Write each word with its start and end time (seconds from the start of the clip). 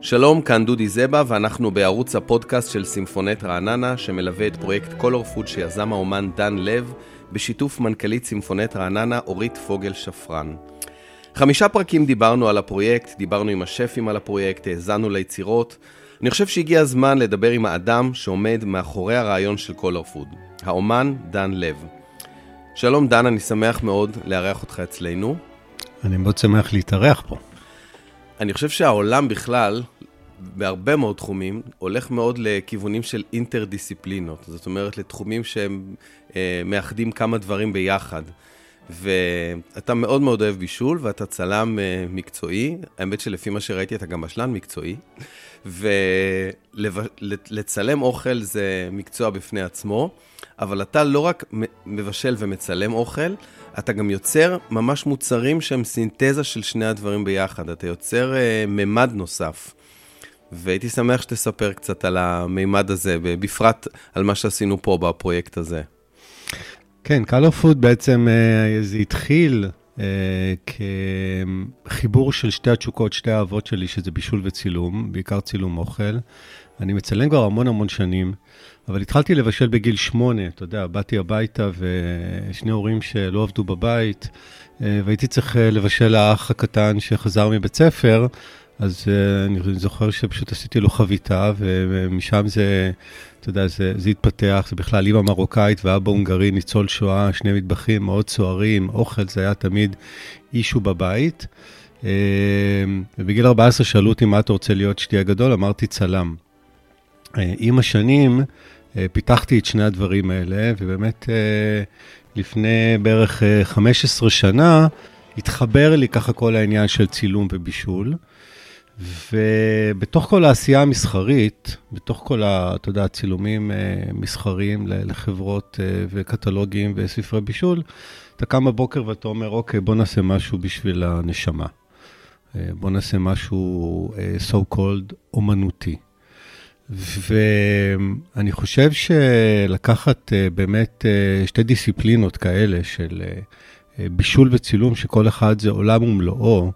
שלום, 0.00 0.42
כאן 0.42 0.66
דודי 0.66 0.88
זבה, 0.88 1.22
ואנחנו 1.26 1.70
בערוץ 1.70 2.16
הפודקאסט 2.16 2.70
של 2.70 2.84
סימפונט 2.84 3.44
רעננה, 3.44 3.96
שמלווה 3.96 4.46
את 4.46 4.56
פרויקט 4.56 4.92
קולור 4.92 5.24
פוד 5.24 5.48
שיזם 5.48 5.92
האומן 5.92 6.30
דן 6.36 6.56
לב, 6.58 6.92
בשיתוף 7.32 7.80
מנכ"לית 7.80 8.24
סימפונט 8.24 8.76
רעננה, 8.76 9.18
אורית 9.26 9.58
פוגל 9.66 9.92
שפרן. 9.92 10.56
חמישה 11.34 11.68
פרקים 11.68 12.06
דיברנו 12.06 12.48
על 12.48 12.58
הפרויקט, 12.58 13.18
דיברנו 13.18 13.50
עם 13.50 13.62
השפים 13.62 14.08
על 14.08 14.16
הפרויקט, 14.16 14.66
האזנו 14.66 15.10
ליצירות. 15.10 15.76
אני 16.20 16.30
חושב 16.30 16.46
שהגיע 16.46 16.80
הזמן 16.80 17.18
לדבר 17.18 17.50
עם 17.50 17.66
האדם 17.66 18.14
שעומד 18.14 18.64
מאחורי 18.64 19.16
הרעיון 19.16 19.58
של 19.58 19.72
קולור 19.72 20.04
פוד, 20.04 20.28
האומן 20.62 21.14
דן 21.30 21.50
לב. 21.54 21.76
שלום 22.74 23.08
דן, 23.08 23.26
אני 23.26 23.40
שמח 23.40 23.82
מאוד 23.82 24.16
לארח 24.24 24.62
אותך 24.62 24.80
אצלנו. 24.80 25.36
אני 26.04 26.16
מאוד 26.16 26.38
שמח 26.38 26.72
להתארח 26.72 27.22
פה. 27.28 27.36
אני 28.40 28.52
חושב 28.52 28.68
שהעולם 28.68 29.28
בכלל, 29.28 29.82
בהרבה 30.40 30.96
מאוד 30.96 31.16
תחומים, 31.16 31.62
הולך 31.78 32.10
מאוד 32.10 32.38
לכיוונים 32.38 33.02
של 33.02 33.22
אינטרדיסציפלינות. 33.32 34.44
זאת 34.46 34.66
אומרת, 34.66 34.98
לתחומים 34.98 35.44
שהם 35.44 35.94
אה, 36.36 36.62
מאחדים 36.64 37.12
כמה 37.12 37.38
דברים 37.38 37.72
ביחד. 37.72 38.22
ואתה 38.90 39.94
מאוד 39.94 40.22
מאוד 40.22 40.42
אוהב 40.42 40.56
בישול, 40.56 40.98
ואתה 41.02 41.26
צלם 41.26 41.78
אה, 41.78 42.04
מקצועי. 42.10 42.76
האמת 42.98 43.20
שלפי 43.20 43.50
מה 43.50 43.60
שראיתי, 43.60 43.94
אתה 43.94 44.06
גם 44.06 44.20
בשלן 44.20 44.52
מקצועי. 44.52 44.96
ולצלם 47.20 48.02
אוכל 48.02 48.42
זה 48.42 48.88
מקצוע 48.92 49.30
בפני 49.30 49.62
עצמו, 49.62 50.10
אבל 50.58 50.82
אתה 50.82 51.04
לא 51.04 51.20
רק 51.20 51.44
מבשל 51.86 52.36
ומצלם 52.38 52.92
אוכל, 52.92 53.34
אתה 53.78 53.92
גם 53.92 54.10
יוצר 54.10 54.58
ממש 54.70 55.06
מוצרים 55.06 55.60
שהם 55.60 55.84
סינתזה 55.84 56.44
של 56.44 56.62
שני 56.62 56.86
הדברים 56.86 57.24
ביחד. 57.24 57.70
אתה 57.70 57.86
יוצר 57.86 58.32
uh, 58.32 58.70
ממד 58.70 59.10
נוסף. 59.14 59.74
והייתי 60.52 60.88
שמח 60.88 61.22
שתספר 61.22 61.72
קצת 61.72 62.04
על 62.04 62.16
המימד 62.16 62.90
הזה, 62.90 63.16
בפרט 63.22 63.86
על 64.14 64.22
מה 64.22 64.34
שעשינו 64.34 64.82
פה 64.82 64.98
בפרויקט 64.98 65.56
הזה. 65.56 65.82
כן, 67.04 67.24
קלו 67.24 67.52
פוד 67.52 67.80
בעצם, 67.80 68.28
uh, 68.28 68.84
זה 68.84 68.96
התחיל 68.96 69.68
uh, 69.96 70.00
כחיבור 71.84 72.32
של 72.32 72.50
שתי 72.50 72.70
התשוקות, 72.70 73.12
שתי 73.12 73.30
האהבות 73.30 73.66
שלי, 73.66 73.88
שזה 73.88 74.10
בישול 74.10 74.40
וצילום, 74.44 75.12
בעיקר 75.12 75.40
צילום 75.40 75.78
אוכל. 75.78 76.18
אני 76.80 76.92
מצלם 76.92 77.28
כבר 77.28 77.44
המון 77.44 77.68
המון 77.68 77.88
שנים. 77.88 78.34
אבל 78.88 79.02
התחלתי 79.02 79.34
לבשל 79.34 79.66
בגיל 79.66 79.96
שמונה, 79.96 80.46
אתה 80.46 80.62
יודע, 80.62 80.86
באתי 80.86 81.18
הביתה 81.18 81.70
ושני 81.78 82.70
הורים 82.70 83.02
שלא 83.02 83.42
עבדו 83.42 83.64
בבית, 83.64 84.28
אה, 84.82 85.00
והייתי 85.04 85.26
צריך 85.26 85.56
אה, 85.56 85.70
לבשל 85.70 86.08
לאח 86.08 86.50
הקטן 86.50 87.00
שחזר 87.00 87.48
מבית 87.48 87.76
ספר, 87.76 88.26
אז 88.78 89.04
אה, 89.08 89.46
אני 89.46 89.74
זוכר 89.74 90.10
שפשוט 90.10 90.52
עשיתי 90.52 90.80
לו 90.80 90.88
חביתה, 90.88 91.52
ומשם 91.56 92.48
זה, 92.48 92.90
אתה 93.40 93.48
יודע, 93.48 93.66
זה, 93.66 93.92
זה 93.96 94.10
התפתח, 94.10 94.66
זה 94.70 94.76
בכלל 94.76 95.06
אימא 95.06 95.22
מרוקאית 95.22 95.84
ואבא 95.84 96.10
הונגרי, 96.10 96.50
ניצול 96.50 96.88
שואה, 96.88 97.32
שני 97.32 97.52
מטבחים 97.52 98.02
מאוד 98.02 98.30
סוערים, 98.30 98.88
אוכל 98.88 99.28
זה 99.28 99.40
היה 99.40 99.54
תמיד 99.54 99.96
אישו 100.54 100.80
בבית. 100.80 101.46
ובגיל 103.18 103.46
14 103.46 103.84
שאלו 103.84 104.08
אותי 104.08 104.24
מה 104.24 104.38
אתה 104.38 104.52
רוצה 104.52 104.74
להיות 104.74 104.96
כשתהיה 104.96 105.22
גדול, 105.22 105.52
אמרתי 105.52 105.86
צלם. 105.86 106.34
עם 107.36 107.78
השנים, 107.78 108.40
אה, 108.96 109.06
פיתחתי 109.12 109.58
את 109.58 109.64
שני 109.64 109.84
הדברים 109.84 110.30
האלה, 110.30 110.72
ובאמת 110.78 111.26
אה, 111.28 111.82
לפני 112.36 112.98
בערך 113.02 113.42
15 113.62 114.26
אה, 114.26 114.30
שנה 114.30 114.86
התחבר 115.38 115.96
לי 115.96 116.08
ככה 116.08 116.32
כל 116.32 116.56
העניין 116.56 116.88
של 116.88 117.06
צילום 117.06 117.48
ובישול. 117.52 118.14
ובתוך 119.32 120.24
כל 120.24 120.44
העשייה 120.44 120.82
המסחרית, 120.82 121.76
בתוך 121.92 122.22
כל, 122.24 122.42
ה, 122.42 122.74
אתה 122.74 122.88
יודע, 122.88 123.04
הצילומים 123.04 123.70
מסחריים 124.12 124.86
לחברות 124.86 125.80
וקטלוגים 126.10 126.92
וספרי 126.96 127.40
בישול, 127.40 127.82
אתה 128.36 128.46
קם 128.46 128.64
בבוקר 128.64 129.06
ואתה 129.06 129.28
אומר, 129.28 129.50
אוקיי, 129.50 129.80
בוא 129.80 129.94
נעשה 129.94 130.22
משהו 130.22 130.58
בשביל 130.58 131.02
הנשמה. 131.02 131.66
בוא 132.54 132.90
נעשה 132.90 133.18
משהו 133.18 134.10
so 134.50 134.74
called 134.74 135.14
אומנותי. 135.34 135.96
ואני 136.90 138.52
חושב 138.52 138.92
שלקחת 138.92 140.32
אה, 140.32 140.50
באמת 140.50 141.04
אה, 141.08 141.46
שתי 141.46 141.62
דיסציפלינות 141.62 142.36
כאלה 142.36 142.84
של 142.84 143.22
אה, 143.98 144.06
בישול 144.10 144.48
וצילום, 144.52 144.94
שכל 144.94 145.28
אחד 145.28 145.60
זה 145.60 145.70
עולם 145.70 146.02
ומלואו, 146.02 146.72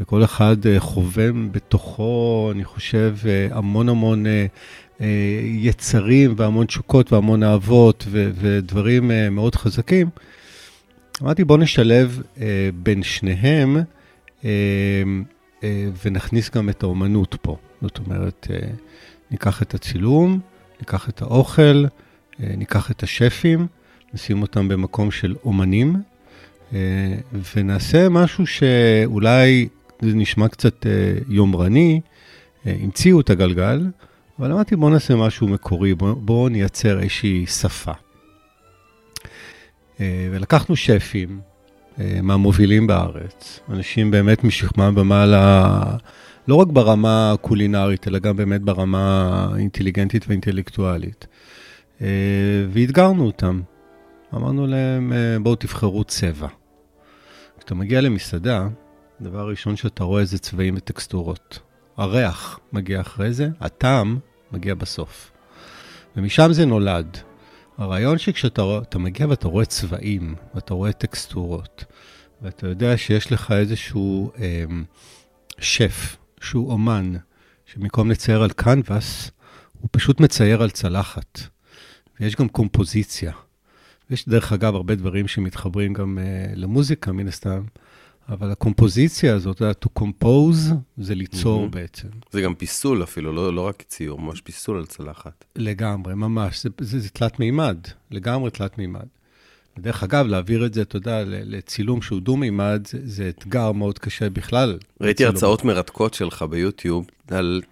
וכל 0.00 0.24
אחד 0.24 0.56
חובם 0.78 1.52
בתוכו, 1.52 2.48
אני 2.54 2.64
חושב, 2.64 3.16
המון 3.50 3.88
המון 3.88 4.24
יצרים 5.42 6.34
והמון 6.36 6.66
תשוקות 6.66 7.12
והמון 7.12 7.42
אהבות 7.42 8.06
ודברים 8.10 9.10
מאוד 9.30 9.54
חזקים. 9.54 10.08
אמרתי, 11.22 11.44
בוא 11.44 11.58
נשלב 11.58 12.22
בין 12.74 13.02
שניהם 13.02 13.76
ונכניס 16.04 16.50
גם 16.50 16.68
את 16.68 16.82
האומנות 16.82 17.36
פה. 17.42 17.56
זאת 17.82 17.98
אומרת, 17.98 18.46
ניקח 19.30 19.62
את 19.62 19.74
הצילום, 19.74 20.40
ניקח 20.80 21.08
את 21.08 21.22
האוכל, 21.22 21.84
אה, 22.40 22.54
ניקח 22.56 22.90
את 22.90 23.02
השפים, 23.02 23.66
נשים 24.14 24.42
אותם 24.42 24.68
במקום 24.68 25.10
של 25.10 25.34
אומנים, 25.44 25.96
אה, 26.74 26.78
ונעשה 27.56 28.08
משהו 28.08 28.46
שאולי 28.46 29.68
זה 30.02 30.14
נשמע 30.14 30.48
קצת 30.48 30.86
אה, 30.86 31.12
יומרני, 31.28 32.00
המציאו 32.64 33.20
את 33.20 33.30
הגלגל, 33.30 33.86
אבל 34.38 34.52
אמרתי 34.52 34.76
בואו 34.76 34.90
נעשה 34.90 35.16
משהו 35.16 35.48
מקורי, 35.48 35.94
בואו 35.94 36.16
בוא 36.16 36.50
נייצר 36.50 37.00
איזושהי 37.00 37.46
שפה. 37.46 37.92
ולקחנו 40.00 40.76
שפים 40.76 41.40
מהמובילים 41.98 42.86
בארץ, 42.86 43.60
אנשים 43.68 44.10
באמת 44.10 44.44
משכמם 44.44 44.94
ומעלה 44.96 45.82
לא 46.48 46.54
רק 46.54 46.68
ברמה 46.68 47.32
הקולינרית, 47.32 48.08
אלא 48.08 48.18
גם 48.18 48.36
באמת 48.36 48.62
ברמה 48.62 49.30
האינטליגנטית 49.52 50.24
והאינטלקטואלית. 50.26 51.26
אה, 52.02 52.06
ואתגרנו 52.70 53.26
אותם. 53.26 53.60
אמרנו 54.34 54.66
להם, 54.66 55.12
אה, 55.12 55.38
בואו 55.42 55.54
תבחרו 55.54 56.04
צבע. 56.04 56.48
כשאתה 57.58 57.74
מגיע 57.74 58.00
למסעדה, 58.00 58.68
הדבר 59.20 59.40
הראשון 59.40 59.76
שאתה 59.76 60.04
רואה 60.04 60.24
זה 60.24 60.38
צבעים 60.38 60.74
וטקסטורות. 60.76 61.58
הריח 61.96 62.60
מגיע 62.72 63.00
אחרי 63.00 63.32
זה, 63.32 63.48
הטעם 63.60 64.18
מגיע 64.52 64.74
בסוף. 64.74 65.32
ומשם 66.16 66.52
זה 66.52 66.66
נולד. 66.66 67.18
הרעיון 67.78 68.18
שכשאתה 68.18 68.98
מגיע 68.98 69.26
ואתה 69.28 69.48
רואה 69.48 69.64
צבעים, 69.64 70.34
ואתה 70.54 70.74
רואה 70.74 70.92
טקסטורות, 70.92 71.84
ואתה 72.42 72.66
יודע 72.66 72.96
שיש 72.96 73.32
לך 73.32 73.52
איזשהו 73.52 74.32
אה, 74.38 74.64
שף 75.58 76.16
שהוא 76.40 76.72
אומן, 76.72 77.12
שבמקום 77.66 78.10
לצייר 78.10 78.42
על 78.42 78.50
קנבס, 78.50 79.30
הוא 79.80 79.88
פשוט 79.92 80.20
מצייר 80.20 80.62
על 80.62 80.70
צלחת. 80.70 81.40
ויש 82.20 82.36
גם 82.36 82.48
קומפוזיציה. 82.48 83.32
יש 84.10 84.28
דרך 84.28 84.52
אגב 84.52 84.74
הרבה 84.74 84.94
דברים 84.94 85.28
שמתחברים 85.28 85.92
גם 85.92 86.18
uh, 86.18 86.56
למוזיקה 86.56 87.12
מן 87.12 87.28
הסתם, 87.28 87.62
אבל 88.28 88.50
הקומפוזיציה 88.50 89.34
הזאת, 89.34 89.62
to 89.62 90.02
compose, 90.02 90.74
זה 90.98 91.14
ליצור 91.14 91.66
mm-hmm. 91.66 91.68
בעצם. 91.70 92.08
זה 92.30 92.40
גם 92.40 92.54
פיסול 92.54 93.02
אפילו, 93.02 93.32
לא, 93.32 93.54
לא 93.54 93.66
רק 93.66 93.82
ציור, 93.82 94.20
ממש 94.20 94.40
פיסול 94.40 94.78
על 94.78 94.86
צלחת. 94.86 95.44
לגמרי, 95.56 96.14
ממש. 96.14 96.62
זה, 96.62 96.68
זה, 96.80 97.00
זה 97.00 97.08
תלת 97.08 97.40
מימד, 97.40 97.76
לגמרי 98.10 98.50
תלת 98.50 98.78
מימד. 98.78 99.06
דרך 99.78 100.02
אגב, 100.02 100.26
להעביר 100.26 100.66
את 100.66 100.74
זה, 100.74 100.82
אתה 100.82 100.96
יודע, 100.96 101.22
לצילום 101.26 102.02
שהוא 102.02 102.20
דו-מימד, 102.20 102.86
זה, 102.86 102.98
זה 103.04 103.28
אתגר 103.28 103.72
מאוד 103.72 103.98
קשה 103.98 104.30
בכלל. 104.30 104.78
ראיתי 105.00 105.24
הרצאות 105.24 105.64
מרתקות 105.64 106.14
שלך 106.14 106.42
ביוטיוב 106.42 107.06
על 107.28 107.62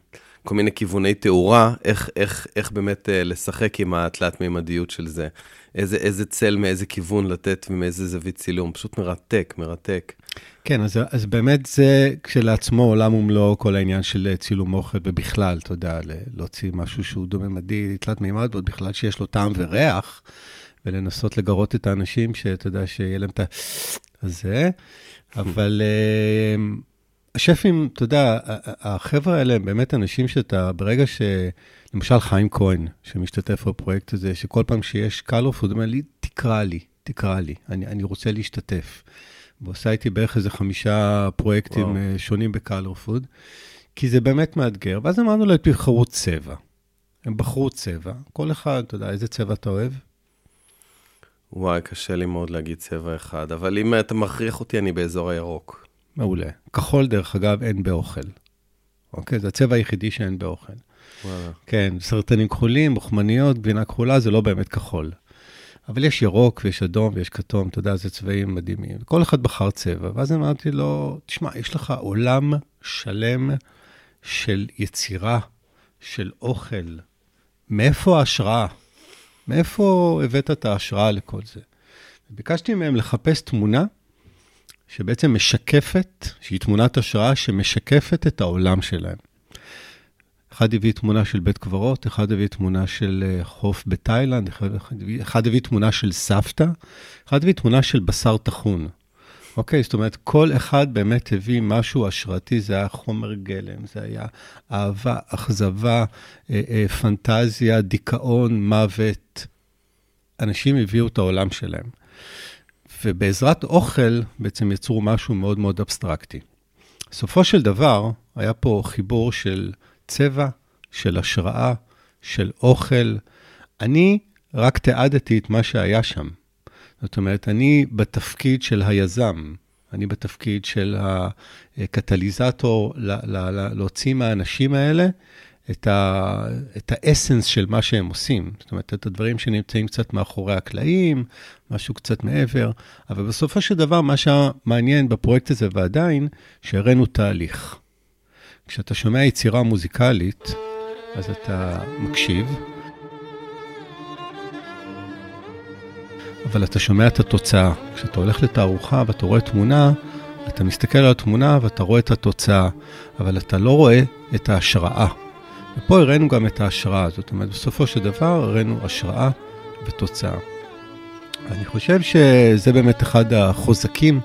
כל 0.44 0.54
מיני 0.54 0.72
כיווני 0.72 1.14
תאורה, 1.14 1.74
איך, 1.84 2.10
איך, 2.16 2.46
איך 2.56 2.70
באמת 2.70 3.08
uh, 3.08 3.24
לשחק 3.24 3.80
עם 3.80 3.94
התלת-מימדיות 3.94 4.90
של 4.90 5.06
זה. 5.06 5.28
איזה, 5.74 5.96
איזה 5.96 6.24
צל 6.24 6.56
מאיזה 6.56 6.86
כיוון 6.86 7.26
לתת 7.26 7.66
ומאיזה 7.70 8.08
זווית 8.08 8.36
צילום. 8.36 8.72
פשוט 8.72 8.98
מרתק, 8.98 9.54
מרתק. 9.58 10.12
כן, 10.64 10.80
אז, 10.80 10.98
אז 11.10 11.26
באמת 11.26 11.66
זה 11.66 12.10
כשלעצמו 12.22 12.82
עולם 12.82 13.14
ומלואו 13.14 13.58
כל 13.58 13.76
העניין 13.76 14.02
של 14.02 14.34
צילום 14.38 14.74
אוכל, 14.74 14.98
ובכלל, 15.04 15.58
אתה 15.62 15.72
יודע, 15.72 16.00
להוציא 16.36 16.70
משהו 16.74 17.04
שהוא 17.04 17.26
דו-ממדי, 17.26 17.96
תלת-מימד, 18.00 18.48
ועוד 18.52 18.64
בכלל 18.64 18.92
שיש 18.92 19.18
לו 19.18 19.26
טעם 19.26 19.52
וריח. 19.56 20.22
ולנסות 20.86 21.38
לגרות 21.38 21.74
את 21.74 21.86
האנשים, 21.86 22.34
שאתה 22.34 22.66
יודע, 22.66 22.86
שיהיה 22.86 23.18
להם 23.18 23.30
את 23.30 23.40
הזה. 24.22 24.70
אבל 25.36 25.82
uh, 25.84 26.60
השפים, 27.34 27.88
אתה 27.92 28.02
יודע, 28.02 28.38
החבר'ה 28.80 29.38
האלה 29.38 29.54
הם 29.54 29.64
באמת 29.64 29.94
אנשים 29.94 30.28
שאתה, 30.28 30.72
ברגע 30.72 31.06
ש... 31.06 31.22
למשל 31.94 32.20
חיים 32.20 32.48
כהן, 32.48 32.88
שמשתתף 33.02 33.68
בפרויקט 33.68 34.12
הזה, 34.12 34.34
שכל 34.34 34.62
פעם 34.66 34.82
שיש 34.82 35.20
קלוף, 35.20 35.62
הוא 35.62 35.70
אומר 35.70 35.86
לי, 35.86 36.02
תקרא 36.20 36.62
לי, 36.62 36.80
תקרא 37.02 37.40
לי, 37.40 37.54
אני, 37.68 37.86
אני 37.86 38.02
רוצה 38.02 38.32
להשתתף. 38.32 39.02
ועושה 39.60 39.90
איתי 39.90 40.10
בערך 40.10 40.36
איזה 40.36 40.50
חמישה 40.50 41.28
פרויקטים 41.36 41.82
וואו. 41.82 41.96
אה, 41.96 42.14
שונים 42.18 42.52
בקלור 42.52 42.94
פוד. 42.94 43.26
כי 43.96 44.08
זה 44.08 44.20
באמת 44.20 44.56
מאתגר. 44.56 44.98
ואז 45.02 45.20
אמרנו 45.20 45.46
להם, 45.46 45.56
תבחרו 45.56 46.04
צבע. 46.04 46.54
הם 47.24 47.36
בחרו 47.36 47.70
צבע, 47.70 48.12
כל 48.32 48.50
אחד, 48.50 48.82
אתה 48.86 48.94
יודע, 48.94 49.10
איזה 49.10 49.28
צבע 49.28 49.54
אתה 49.54 49.70
אוהב? 49.70 49.92
וואי, 51.52 51.80
קשה 51.80 52.16
לי 52.16 52.26
מאוד 52.26 52.50
להגיד 52.50 52.78
צבע 52.78 53.16
אחד, 53.16 53.52
אבל 53.52 53.78
אם 53.78 53.94
אתה 54.00 54.14
מכריח 54.14 54.60
אותי, 54.60 54.78
אני 54.78 54.92
באזור 54.92 55.30
הירוק. 55.30 55.83
מעולה. 56.16 56.50
כחול, 56.72 57.06
דרך 57.06 57.36
אגב, 57.36 57.62
אין 57.62 57.82
באוכל. 57.82 58.20
אוקיי? 59.12 59.38
זה 59.38 59.48
הצבע 59.48 59.76
היחידי 59.76 60.10
שאין 60.10 60.38
באוכל. 60.38 60.72
וואלה. 61.24 61.50
כן, 61.66 61.94
סרטנים 62.00 62.48
כחולים, 62.48 62.92
מוחמניות, 62.92 63.58
גבינה 63.58 63.84
כחולה, 63.84 64.20
זה 64.20 64.30
לא 64.30 64.40
באמת 64.40 64.68
כחול. 64.68 65.12
אבל 65.88 66.04
יש 66.04 66.22
ירוק 66.22 66.60
ויש 66.64 66.82
אדום 66.82 67.14
ויש 67.14 67.28
כתום, 67.28 67.68
אתה 67.68 67.78
יודע, 67.78 67.96
זה 67.96 68.10
צבעים 68.10 68.54
מדהימים. 68.54 68.98
כל 69.04 69.22
אחד 69.22 69.42
בחר 69.42 69.70
צבע, 69.70 70.10
ואז 70.14 70.32
אמרתי 70.32 70.70
לו, 70.70 71.20
תשמע, 71.26 71.50
יש 71.54 71.74
לך 71.74 71.94
עולם 71.98 72.52
שלם 72.82 73.50
של 74.22 74.66
יצירה, 74.78 75.40
של 76.00 76.30
אוכל. 76.42 76.98
מאיפה 77.70 78.18
ההשראה? 78.18 78.66
מאיפה 79.48 80.20
הבאת 80.24 80.50
את 80.50 80.64
ההשראה 80.64 81.10
לכל 81.10 81.40
זה? 81.54 81.60
ביקשתי 82.30 82.74
מהם 82.74 82.96
לחפש 82.96 83.40
תמונה 83.40 83.84
שבעצם 84.88 85.34
משקפת, 85.34 86.28
שהיא 86.40 86.60
תמונת 86.60 86.96
השראה 86.96 87.36
שמשקפת 87.36 88.26
את 88.26 88.40
העולם 88.40 88.82
שלהם. 88.82 89.16
אחד 90.52 90.74
הביא 90.74 90.92
תמונה 90.92 91.24
של 91.24 91.40
בית 91.40 91.58
קברות, 91.58 92.06
אחד 92.06 92.32
הביא 92.32 92.46
תמונה 92.46 92.86
של 92.86 93.24
אה, 93.26 93.44
חוף 93.44 93.84
בתאילנד, 93.86 94.50
אחד, 95.22 95.46
הביא 95.46 95.60
תמונה 95.60 95.92
של 95.92 96.12
סבתא, 96.12 96.66
אחד 97.28 97.42
הביא 97.42 97.54
תמונה 97.54 97.82
של 97.82 98.00
בשר 98.00 98.36
טחון. 98.36 98.88
אוקיי, 99.56 99.82
זאת 99.82 99.94
אומרת, 99.94 100.16
כל 100.24 100.52
אחד 100.56 100.94
באמת 100.94 101.32
הביא 101.32 101.60
משהו 101.60 102.06
השראתי, 102.06 102.60
זה 102.60 102.74
היה 102.74 102.88
חומר 102.88 103.34
גלם, 103.34 103.86
זה 103.94 104.02
היה 104.02 104.26
אהבה, 104.72 105.16
אכזבה, 105.28 106.04
אה, 106.50 106.62
אה, 106.68 106.88
פנטזיה, 106.88 107.80
דיכאון, 107.80 108.68
מוות. 108.68 109.46
אנשים 110.40 110.76
הביאו 110.76 111.06
את 111.06 111.18
העולם 111.18 111.50
שלהם. 111.50 112.03
ובעזרת 113.04 113.64
אוכל 113.64 114.20
בעצם 114.38 114.72
יצרו 114.72 115.02
משהו 115.02 115.34
מאוד 115.34 115.58
מאוד 115.58 115.80
אבסטרקטי. 115.80 116.40
בסופו 117.10 117.44
של 117.44 117.62
דבר, 117.62 118.10
היה 118.36 118.52
פה 118.52 118.82
חיבור 118.84 119.32
של 119.32 119.72
צבע, 120.08 120.48
של 120.90 121.18
השראה, 121.18 121.74
של 122.22 122.50
אוכל. 122.62 123.16
אני 123.80 124.18
רק 124.54 124.78
תיעדתי 124.78 125.38
את 125.38 125.50
מה 125.50 125.62
שהיה 125.62 126.02
שם. 126.02 126.28
זאת 127.02 127.16
אומרת, 127.16 127.48
אני 127.48 127.86
בתפקיד 127.92 128.62
של 128.62 128.82
היזם, 128.82 129.54
אני 129.92 130.06
בתפקיד 130.06 130.64
של 130.64 130.96
הקטליזטור 131.78 132.94
להוציא 133.72 134.14
מהאנשים 134.14 134.74
האלה 134.74 135.06
את, 135.70 135.86
ה, 135.86 136.46
את 136.76 136.92
האסנס 136.94 137.44
של 137.44 137.66
מה 137.68 137.82
שהם 137.82 138.06
עושים. 138.06 138.52
זאת 138.60 138.72
אומרת, 138.72 138.94
את 138.94 139.06
הדברים 139.06 139.38
שנמצאים 139.38 139.86
קצת 139.86 140.12
מאחורי 140.12 140.54
הקלעים, 140.54 141.24
משהו 141.70 141.94
קצת 141.94 142.24
מעבר, 142.24 142.70
אבל 143.10 143.26
בסופו 143.26 143.60
של 143.60 143.74
דבר, 143.74 144.00
מה 144.00 144.14
שמעניין 144.16 145.08
בפרויקט 145.08 145.50
הזה 145.50 145.68
ועדיין, 145.72 146.28
שהראינו 146.62 147.06
תהליך. 147.06 147.76
כשאתה 148.68 148.94
שומע 148.94 149.24
יצירה 149.24 149.62
מוזיקלית, 149.62 150.54
אז 151.14 151.30
אתה 151.30 151.78
מקשיב, 151.98 152.46
אבל 156.50 156.64
אתה 156.64 156.78
שומע 156.78 157.06
את 157.06 157.20
התוצאה. 157.20 157.72
כשאתה 157.96 158.20
הולך 158.20 158.42
לתערוכה 158.42 159.04
ואתה 159.06 159.26
רואה 159.26 159.40
תמונה, 159.40 159.92
אתה 160.48 160.64
מסתכל 160.64 160.98
על 160.98 161.10
התמונה 161.10 161.58
ואתה 161.62 161.82
רואה 161.82 162.00
את 162.00 162.10
התוצאה, 162.10 162.68
אבל 163.20 163.38
אתה 163.38 163.58
לא 163.58 163.76
רואה 163.76 164.02
את 164.34 164.48
ההשראה. 164.48 165.23
ופה 165.78 165.98
הראינו 165.98 166.28
גם 166.28 166.46
את 166.46 166.60
ההשראה, 166.60 167.10
זאת 167.10 167.30
אומרת, 167.30 167.48
בסופו 167.48 167.86
של 167.86 168.00
דבר 168.00 168.26
הראינו 168.26 168.78
השראה 168.82 169.30
ותוצאה. 169.86 170.38
אני 171.50 171.64
חושב 171.64 172.00
שזה 172.00 172.72
באמת 172.72 173.02
אחד 173.02 173.32
החוזקים 173.32 174.20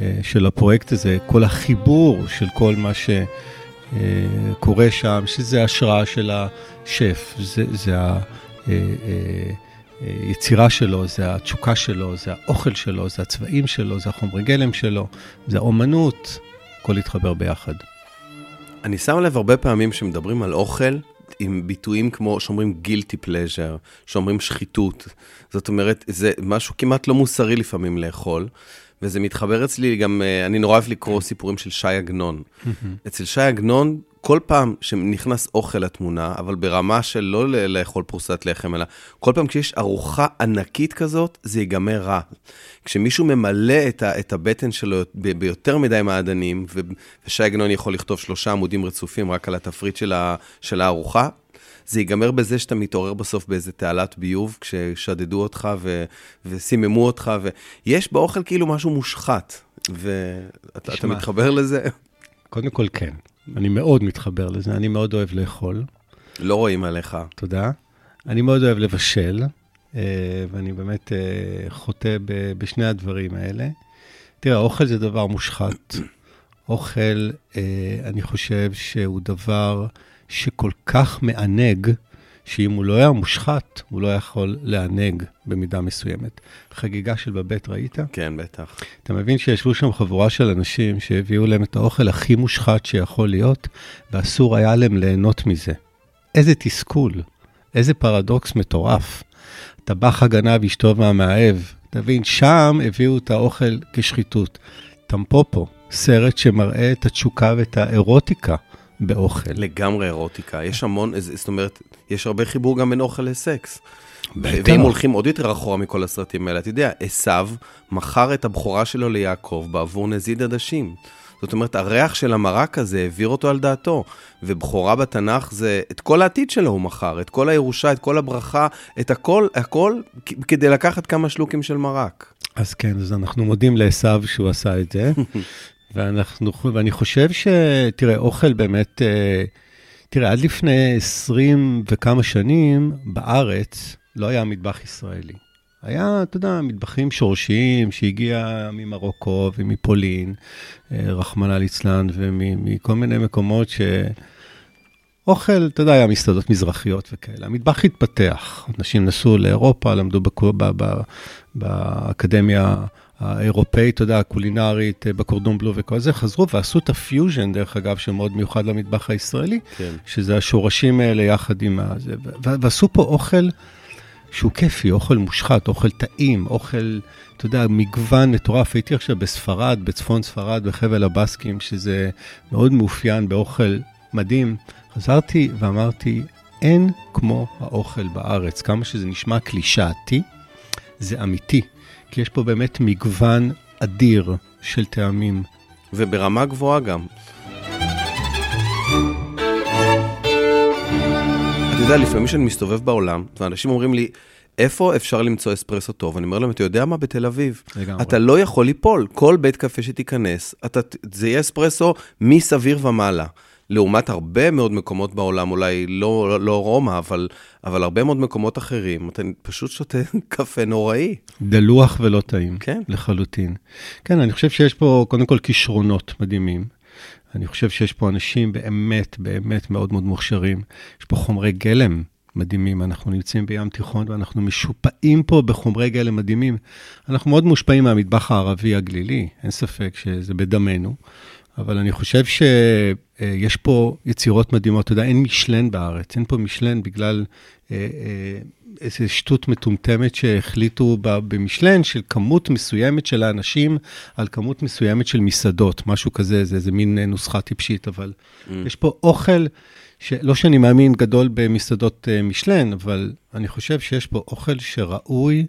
אה, 0.00 0.18
של 0.22 0.46
הפרויקט 0.46 0.92
הזה, 0.92 1.18
כל 1.26 1.44
החיבור 1.44 2.26
של 2.28 2.46
כל 2.54 2.74
מה 2.76 2.92
שקורה 2.94 4.90
שם, 4.90 5.22
שזה 5.26 5.64
השראה 5.64 6.06
של 6.06 6.30
השף, 6.30 7.34
זה, 7.38 7.64
זה 7.72 7.96
היצירה 10.00 10.70
שלו, 10.70 11.06
זה 11.06 11.34
התשוקה 11.34 11.76
שלו, 11.76 12.16
זה 12.16 12.32
האוכל 12.32 12.74
שלו, 12.74 13.08
זה 13.08 13.22
הצבעים 13.22 13.66
שלו, 13.66 14.00
זה 14.00 14.10
החומרי 14.10 14.42
גלם 14.42 14.72
שלו, 14.72 15.06
זה 15.46 15.56
האומנות, 15.58 16.38
הכל 16.80 16.98
התחבר 16.98 17.34
ביחד. 17.34 17.74
אני 18.84 18.98
שם 18.98 19.18
לב 19.18 19.36
הרבה 19.36 19.56
פעמים 19.56 19.92
שמדברים 19.92 20.42
על 20.42 20.54
אוכל, 20.54 20.98
עם 21.38 21.66
ביטויים 21.66 22.10
כמו 22.10 22.40
שאומרים 22.40 22.74
גילטי 22.82 23.16
פלז'ר, 23.16 23.76
שאומרים 24.06 24.40
שחיתות. 24.40 25.08
זאת 25.52 25.68
אומרת, 25.68 26.04
זה 26.08 26.32
משהו 26.42 26.74
כמעט 26.78 27.08
לא 27.08 27.14
מוסרי 27.14 27.56
לפעמים 27.56 27.98
לאכול, 27.98 28.48
וזה 29.02 29.20
מתחבר 29.20 29.64
אצלי 29.64 29.96
גם, 29.96 30.22
אה, 30.24 30.46
אני 30.46 30.58
נורא 30.58 30.72
אוהב 30.72 30.88
לקרוא 30.88 31.20
סיפורים 31.20 31.58
של 31.58 31.70
שי 31.70 31.88
עגנון. 31.88 32.42
אצל 33.06 33.24
שי 33.24 33.40
עגנון, 33.40 34.00
כל 34.24 34.40
פעם 34.46 34.74
שנכנס 34.80 35.48
אוכל 35.54 35.78
לתמונה, 35.78 36.34
אבל 36.38 36.54
ברמה 36.54 37.02
של 37.02 37.20
לא 37.20 37.48
לאכול 37.48 38.04
פרוסת 38.06 38.46
לחם, 38.46 38.74
אלא 38.74 38.84
כל 39.20 39.32
פעם 39.34 39.46
כשיש 39.46 39.74
ארוחה 39.78 40.26
ענקית 40.40 40.92
כזאת, 40.92 41.38
זה 41.42 41.60
ייגמר 41.60 42.02
רע. 42.02 42.20
כשמישהו 42.84 43.24
ממלא 43.24 43.88
את, 43.88 44.02
ה, 44.02 44.18
את 44.18 44.32
הבטן 44.32 44.72
שלו 44.72 45.02
ב, 45.14 45.38
ביותר 45.38 45.78
מדי 45.78 46.02
מעדנים, 46.02 46.66
ושי 47.26 47.42
עגנון 47.42 47.70
יכול 47.70 47.94
לכתוב 47.94 48.18
שלושה 48.18 48.52
עמודים 48.52 48.84
רצופים 48.84 49.30
רק 49.30 49.48
על 49.48 49.54
התפריט 49.54 49.96
של, 49.96 50.12
ה, 50.12 50.36
של 50.60 50.80
הארוחה, 50.80 51.28
זה 51.86 52.00
ייגמר 52.00 52.30
בזה 52.30 52.58
שאתה 52.58 52.74
מתעורר 52.74 53.14
בסוף 53.14 53.46
באיזה 53.48 53.72
תעלת 53.72 54.18
ביוב, 54.18 54.58
כששדדו 54.60 55.42
אותך 55.42 55.68
ו, 55.78 56.04
וסיממו 56.46 57.06
אותך, 57.06 57.32
ויש 57.86 58.12
באוכל 58.12 58.42
כאילו 58.42 58.66
משהו 58.66 58.90
מושחת, 58.90 59.54
ואתה 59.90 61.06
מתחבר 61.06 61.50
לזה? 61.50 61.88
קודם 62.50 62.70
כל 62.70 62.86
כן. 62.92 63.14
אני 63.56 63.68
מאוד 63.68 64.04
מתחבר 64.04 64.48
לזה, 64.48 64.76
אני 64.76 64.88
מאוד 64.88 65.14
אוהב 65.14 65.28
לאכול. 65.32 65.84
לא 66.40 66.54
רואים 66.54 66.84
עליך. 66.84 67.16
תודה. 67.36 67.70
אני 68.26 68.42
מאוד 68.42 68.62
אוהב 68.62 68.78
לבשל, 68.78 69.42
אה, 69.94 70.44
ואני 70.50 70.72
באמת 70.72 71.12
אה, 71.12 71.70
חוטא 71.70 72.16
בשני 72.58 72.84
הדברים 72.84 73.34
האלה. 73.34 73.68
תראה, 74.40 74.56
אוכל 74.56 74.86
זה 74.86 74.98
דבר 74.98 75.26
מושחת. 75.26 75.96
אוכל, 76.68 77.30
אה, 77.56 78.00
אני 78.04 78.22
חושב 78.22 78.72
שהוא 78.72 79.20
דבר 79.24 79.86
שכל 80.28 80.70
כך 80.86 81.22
מענג, 81.22 81.90
שאם 82.44 82.70
הוא 82.70 82.84
לא 82.84 82.94
היה 82.94 83.10
מושחת, 83.10 83.82
הוא 83.88 84.00
לא 84.00 84.14
יכול 84.14 84.56
לענג 84.62 85.22
במידה 85.46 85.80
מסוימת. 85.80 86.40
חגיגה 86.74 87.16
של 87.16 87.30
בבית, 87.30 87.68
ראית? 87.68 87.98
כן, 88.12 88.36
בטח. 88.36 88.76
אתה 89.02 89.12
מבין 89.12 89.38
שישבו 89.38 89.74
שם 89.74 89.92
חבורה 89.92 90.30
של 90.30 90.44
אנשים 90.44 91.00
שהביאו 91.00 91.46
להם 91.46 91.62
את 91.62 91.76
האוכל 91.76 92.08
הכי 92.08 92.36
מושחת 92.36 92.86
שיכול 92.86 93.28
להיות, 93.28 93.68
ואסור 94.12 94.56
היה 94.56 94.76
להם 94.76 94.96
ליהנות 94.96 95.46
מזה. 95.46 95.72
איזה 96.34 96.54
תסכול, 96.54 97.12
איזה 97.74 97.94
פרדוקס 97.94 98.54
מטורף. 98.54 99.22
טבח 99.84 100.22
הגנב 100.22 100.64
אשתו 100.64 100.96
והמאהב, 100.96 101.56
אתה 101.90 101.98
מבין, 101.98 102.24
שם 102.24 102.80
הביאו 102.84 103.18
את 103.18 103.30
האוכל 103.30 103.78
כשחיתות. 103.92 104.58
טמפופו, 105.06 105.66
סרט 105.90 106.38
שמראה 106.38 106.92
את 106.92 107.06
התשוקה 107.06 107.54
ואת 107.56 107.76
האירוטיקה 107.76 108.56
באוכל. 109.00 109.50
לגמרי 109.54 110.06
אירוטיקה. 110.06 110.64
יש 110.64 110.84
המון, 110.84 111.12
זאת 111.20 111.48
אומרת, 111.48 111.82
יש 112.10 112.26
הרבה 112.26 112.44
חיבור 112.44 112.78
גם 112.78 112.90
בין 112.90 113.00
אוכל 113.00 113.22
לסקס. 113.22 113.80
בטח. 114.36 114.62
ואם 114.64 114.80
הולכים 114.80 115.10
עוד 115.10 115.26
יותר 115.26 115.52
אחורה 115.52 115.76
מכל 115.76 116.04
הסרטים 116.04 116.48
האלה, 116.48 116.58
אתה 116.58 116.68
יודע, 116.68 116.90
עשו 117.00 117.30
מכר 117.92 118.34
את 118.34 118.44
הבכורה 118.44 118.84
שלו 118.84 119.08
ליעקב 119.08 119.66
בעבור 119.70 120.08
נזיד 120.08 120.42
עדשים. 120.42 120.94
זאת 121.42 121.52
אומרת, 121.52 121.74
הריח 121.74 122.14
של 122.14 122.32
המרק 122.32 122.78
הזה 122.78 122.98
העביר 122.98 123.28
אותו 123.28 123.50
על 123.50 123.58
דעתו, 123.58 124.04
ובכורה 124.42 124.96
בתנ"ך 124.96 125.52
זה, 125.52 125.82
את 125.90 126.00
כל 126.00 126.22
העתיד 126.22 126.50
שלו 126.50 126.70
הוא 126.70 126.80
מכר, 126.80 127.20
את 127.20 127.30
כל 127.30 127.48
הירושה, 127.48 127.92
את 127.92 127.98
כל 127.98 128.18
הברכה, 128.18 128.66
את 129.00 129.10
הכל, 129.10 129.48
הכל, 129.54 130.00
כדי 130.48 130.68
לקחת 130.68 131.06
כמה 131.06 131.28
שלוקים 131.28 131.62
של 131.62 131.76
מרק. 131.76 132.34
אז 132.56 132.74
כן, 132.74 132.96
אז 132.96 133.12
אנחנו 133.12 133.44
מודים 133.44 133.76
לעשו 133.76 134.26
שהוא 134.26 134.48
עשה 134.48 134.80
את 134.80 134.92
זה, 134.92 135.12
ואנחנו, 135.94 136.52
ואני 136.72 136.90
חושב 136.90 137.32
ש... 137.32 137.48
תראה, 137.96 138.16
אוכל 138.16 138.52
באמת, 138.52 139.02
אה, 139.02 139.44
תראה, 140.08 140.32
עד 140.32 140.38
לפני 140.38 140.96
20 140.96 141.84
וכמה 141.90 142.22
שנים 142.22 142.92
בארץ 143.04 143.96
לא 144.16 144.26
היה 144.26 144.44
מטבח 144.44 144.84
ישראלי. 144.84 145.32
היה, 145.82 146.22
אתה 146.22 146.36
יודע, 146.36 146.60
מטבחים 146.60 147.10
שורשיים 147.10 147.92
שהגיע 147.92 148.70
ממרוקו 148.72 149.50
ומפולין, 149.58 150.34
אה, 150.92 151.12
רחמנא 151.12 151.52
ליצלן, 151.52 152.06
ומכל 152.12 152.94
מיני 152.94 153.18
מקומות 153.18 153.68
ש... 153.68 153.80
אוכל, 155.26 155.66
אתה 155.66 155.82
יודע, 155.82 155.92
היה 155.92 156.06
מסעדות 156.06 156.50
מזרחיות 156.50 157.10
וכאלה. 157.12 157.46
המטבח 157.46 157.84
התפתח. 157.84 158.68
אנשים 158.78 159.04
נסעו 159.04 159.38
לאירופה, 159.38 159.94
למדו 159.94 160.20
בקו, 160.20 160.52
ב, 160.52 160.64
ב, 160.76 161.00
באקדמיה 161.54 162.76
האירופאית, 163.24 163.94
אתה 163.94 164.02
יודע, 164.02 164.18
הקולינרית, 164.18 165.06
בקורדון 165.16 165.58
בלו 165.58 165.72
וכל 165.74 165.98
זה, 165.98 166.12
חזרו 166.12 166.48
ועשו 166.48 166.78
את 166.78 166.88
הפיוז'ן, 166.88 167.52
דרך 167.52 167.76
אגב, 167.76 167.96
שמאוד 167.96 168.36
מיוחד 168.36 168.66
למטבח 168.66 169.10
הישראלי, 169.10 169.60
כן. 169.76 169.92
שזה 170.06 170.36
השורשים 170.36 171.00
האלה 171.00 171.22
יחד 171.22 171.62
עם 171.62 171.80
ה... 171.80 171.94
ועשו 172.60 172.92
פה 172.92 173.02
אוכל 173.02 173.48
שהוא 174.32 174.52
כיפי, 174.52 174.90
אוכל 174.90 175.16
מושחת, 175.16 175.68
אוכל 175.68 175.90
טעים, 175.90 176.46
אוכל, 176.46 176.98
אתה 177.36 177.46
יודע, 177.46 177.66
מגוון 177.68 178.30
מטורף. 178.30 178.74
הייתי 178.74 178.94
עכשיו 178.94 179.16
בספרד, 179.16 179.78
בצפון 179.84 180.22
ספרד, 180.22 180.64
בחבל 180.64 181.04
הבסקים, 181.04 181.60
שזה 181.60 182.10
מאוד 182.52 182.72
מאופיין 182.72 183.28
באוכל 183.28 183.78
מדהים. 184.12 184.56
חזרתי 184.94 185.48
ואמרתי, 185.58 186.22
אין 186.62 186.90
כמו 187.14 187.46
האוכל 187.60 188.08
בארץ. 188.08 188.62
כמה 188.62 188.84
שזה 188.84 189.06
נשמע 189.06 189.40
קלישאתי, 189.40 190.22
זה 190.98 191.22
אמיתי. 191.22 191.60
כי 192.10 192.20
יש 192.20 192.28
פה 192.28 192.42
באמת 192.42 192.80
מגוון 192.80 193.50
אדיר 193.80 194.36
של 194.62 194.84
טעמים. 194.84 195.42
וברמה 195.92 196.44
גבוהה 196.46 196.80
גם. 196.80 197.06
אתה 201.74 201.82
יודע, 201.82 201.96
לפעמים 201.96 202.26
כשאני 202.26 202.44
מסתובב 202.44 202.84
בעולם, 202.84 203.24
ואנשים 203.40 203.70
אומרים 203.70 203.94
לי, 203.94 204.08
איפה 204.58 204.96
אפשר 204.96 205.22
למצוא 205.22 205.52
אספרסו 205.52 205.92
טוב? 205.92 206.16
אני 206.16 206.26
אומר 206.26 206.38
להם, 206.38 206.50
אתה 206.50 206.62
יודע 206.62 206.84
מה? 206.84 206.96
בתל 206.96 207.26
אביב. 207.26 207.62
לגמרי. 207.76 208.02
אתה 208.02 208.18
לא 208.18 208.40
יכול 208.40 208.66
ליפול. 208.66 209.06
כל 209.14 209.36
בית 209.36 209.56
קפה 209.56 209.82
שתיכנס, 209.82 210.54
אתה, 210.66 210.80
זה 211.12 211.28
יהיה 211.28 211.40
אספרסו 211.40 211.94
מסביר 212.20 212.86
ומעלה. 212.86 213.26
לעומת 213.74 214.08
הרבה 214.08 214.50
מאוד 214.50 214.72
מקומות 214.72 215.14
בעולם, 215.14 215.50
אולי 215.50 215.86
לא, 215.86 216.40
לא 216.40 216.62
רומא, 216.62 216.98
אבל, 216.98 217.28
אבל 217.64 217.82
הרבה 217.82 218.04
מאוד 218.04 218.16
מקומות 218.16 218.58
אחרים, 218.58 219.08
אתה 219.08 219.22
פשוט 219.42 219.70
שותה 219.70 219.98
קפה 220.28 220.64
נוראי. 220.64 221.14
דלוח 221.42 222.00
ולא 222.00 222.20
טעים. 222.20 222.58
כן. 222.58 222.82
לחלוטין. 222.88 223.54
כן, 224.04 224.20
אני 224.20 224.32
חושב 224.32 224.50
שיש 224.50 224.74
פה 224.74 225.06
קודם 225.08 225.26
כל 225.26 225.38
כישרונות 225.38 226.14
מדהימים. 226.20 226.64
אני 227.34 227.46
חושב 227.46 227.70
שיש 227.70 227.92
פה 227.92 228.08
אנשים 228.08 228.52
באמת, 228.52 229.16
באמת 229.18 229.70
מאוד 229.70 229.92
מאוד 229.92 230.04
מוכשרים. 230.04 230.62
יש 231.00 231.04
פה 231.04 231.16
חומרי 231.16 231.52
גלם 231.52 232.02
מדהימים, 232.36 232.82
אנחנו 232.82 233.10
נמצאים 233.10 233.46
בים 233.46 233.68
תיכון 233.68 234.08
ואנחנו 234.08 234.42
משופעים 234.42 235.22
פה 235.22 235.42
בחומרי 235.42 235.90
גלם 235.90 236.16
מדהימים. 236.16 236.56
אנחנו 237.08 237.30
מאוד 237.30 237.44
מושפעים 237.44 237.84
מהמטבח 237.84 238.30
הערבי 238.30 238.74
הגלילי, 238.74 239.28
אין 239.42 239.50
ספק 239.50 239.96
שזה 239.96 240.34
בדמנו. 240.34 240.94
אבל 241.58 241.78
אני 241.78 241.92
חושב 241.92 242.24
שיש 242.24 243.56
פה 243.56 243.96
יצירות 244.06 244.52
מדהימות. 244.52 244.84
אתה 244.84 244.92
יודע, 244.92 245.04
אין 245.04 245.22
משלן 245.22 245.70
בארץ, 245.70 246.16
אין 246.16 246.24
פה 246.28 246.36
משלן 246.36 246.82
בגלל 246.82 247.24
אה, 247.70 247.76
אה, 247.76 248.38
איזו 248.80 249.08
שטות 249.08 249.48
מטומטמת 249.48 250.14
שהחליטו 250.14 250.98
במשלן 251.00 251.84
של 251.84 252.00
כמות 252.10 252.50
מסוימת 252.50 253.06
של 253.06 253.22
האנשים 253.22 253.78
על 254.16 254.28
כמות 254.32 254.62
מסוימת 254.62 255.06
של 255.06 255.20
מסעדות, 255.20 255.86
משהו 255.86 256.12
כזה, 256.12 256.44
זה 256.44 256.56
איזה 256.56 256.72
מין 256.72 256.98
נוסחה 256.98 257.40
טיפשית, 257.40 257.88
אבל 257.88 258.12
mm. 258.12 258.52
יש 258.66 258.76
פה 258.76 258.98
אוכל, 259.02 259.46
לא 260.22 260.34
שאני 260.34 260.58
מאמין 260.58 260.92
גדול 260.92 261.28
במסעדות 261.34 262.08
אה, 262.10 262.22
משלן, 262.22 262.72
אבל 262.72 263.12
אני 263.34 263.48
חושב 263.48 263.80
שיש 263.80 264.06
פה 264.06 264.24
אוכל 264.28 264.58
שראוי 264.58 265.46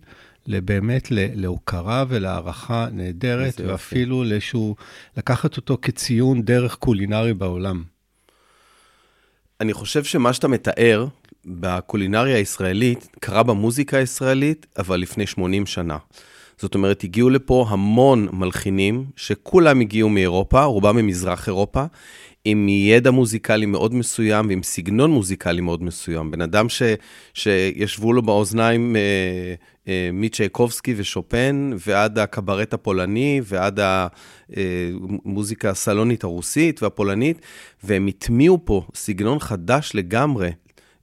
באמת 0.48 1.08
להוקרה 1.12 2.06
ולהערכה 2.08 2.88
נהדרת, 2.92 3.62
ואפילו 3.66 4.24
לאיזשהו, 4.24 4.76
לקחת 5.18 5.58
אותו 5.58 5.78
כציון 5.82 6.42
דרך 6.42 6.76
קולינרי 6.76 7.34
בעולם. 7.34 7.84
אני 9.62 9.74
חושב 9.74 10.04
שמה 10.04 10.34
שאתה 10.34 10.48
מתאר 10.48 11.08
בקולינריה 11.46 12.36
הישראלית, 12.36 13.08
קרה 13.20 13.44
במוזיקה 13.44 13.98
הישראלית, 13.98 14.66
אבל 14.78 15.00
לפני 15.00 15.28
80 15.28 15.66
שנה. 15.66 15.98
זאת 16.58 16.76
אומרת, 16.76 17.04
הגיעו 17.04 17.30
לפה 17.30 17.66
המון 17.70 18.28
מלחינים, 18.32 19.06
שכולם 19.16 19.80
הגיעו 19.80 20.10
מאירופה, 20.10 20.64
רובם 20.64 20.98
ממזרח 20.98 21.48
אירופה, 21.48 21.86
עם 22.46 22.70
ידע 22.70 23.12
מוזיקלי 23.12 23.66
מאוד 23.66 23.94
מסוים 23.94 24.48
ועם 24.48 24.64
סגנון 24.64 25.12
מוזיקלי 25.12 25.62
מאוד 25.62 25.84
מסוים. 25.84 26.32
בן 26.32 26.42
אדם 26.42 26.70
ש, 26.70 26.82
שישבו 27.34 28.14
לו 28.14 28.22
באוזניים 28.22 28.96
אה, 28.96 29.02
אה, 29.88 30.10
מצ'ייקובסקי 30.14 30.94
ושופן, 30.98 31.72
ועד 31.88 32.20
הקברט 32.20 32.74
הפולני, 32.74 33.42
ועד 33.44 33.80
המוזיקה 35.26 35.70
הסלונית 35.70 36.24
הרוסית 36.24 36.84
והפולנית, 36.84 37.42
והם 37.84 38.08
הטמיעו 38.08 38.60
פה 38.66 38.88
סגנון 38.96 39.40
חדש 39.40 39.92
לגמרי. 39.94 40.52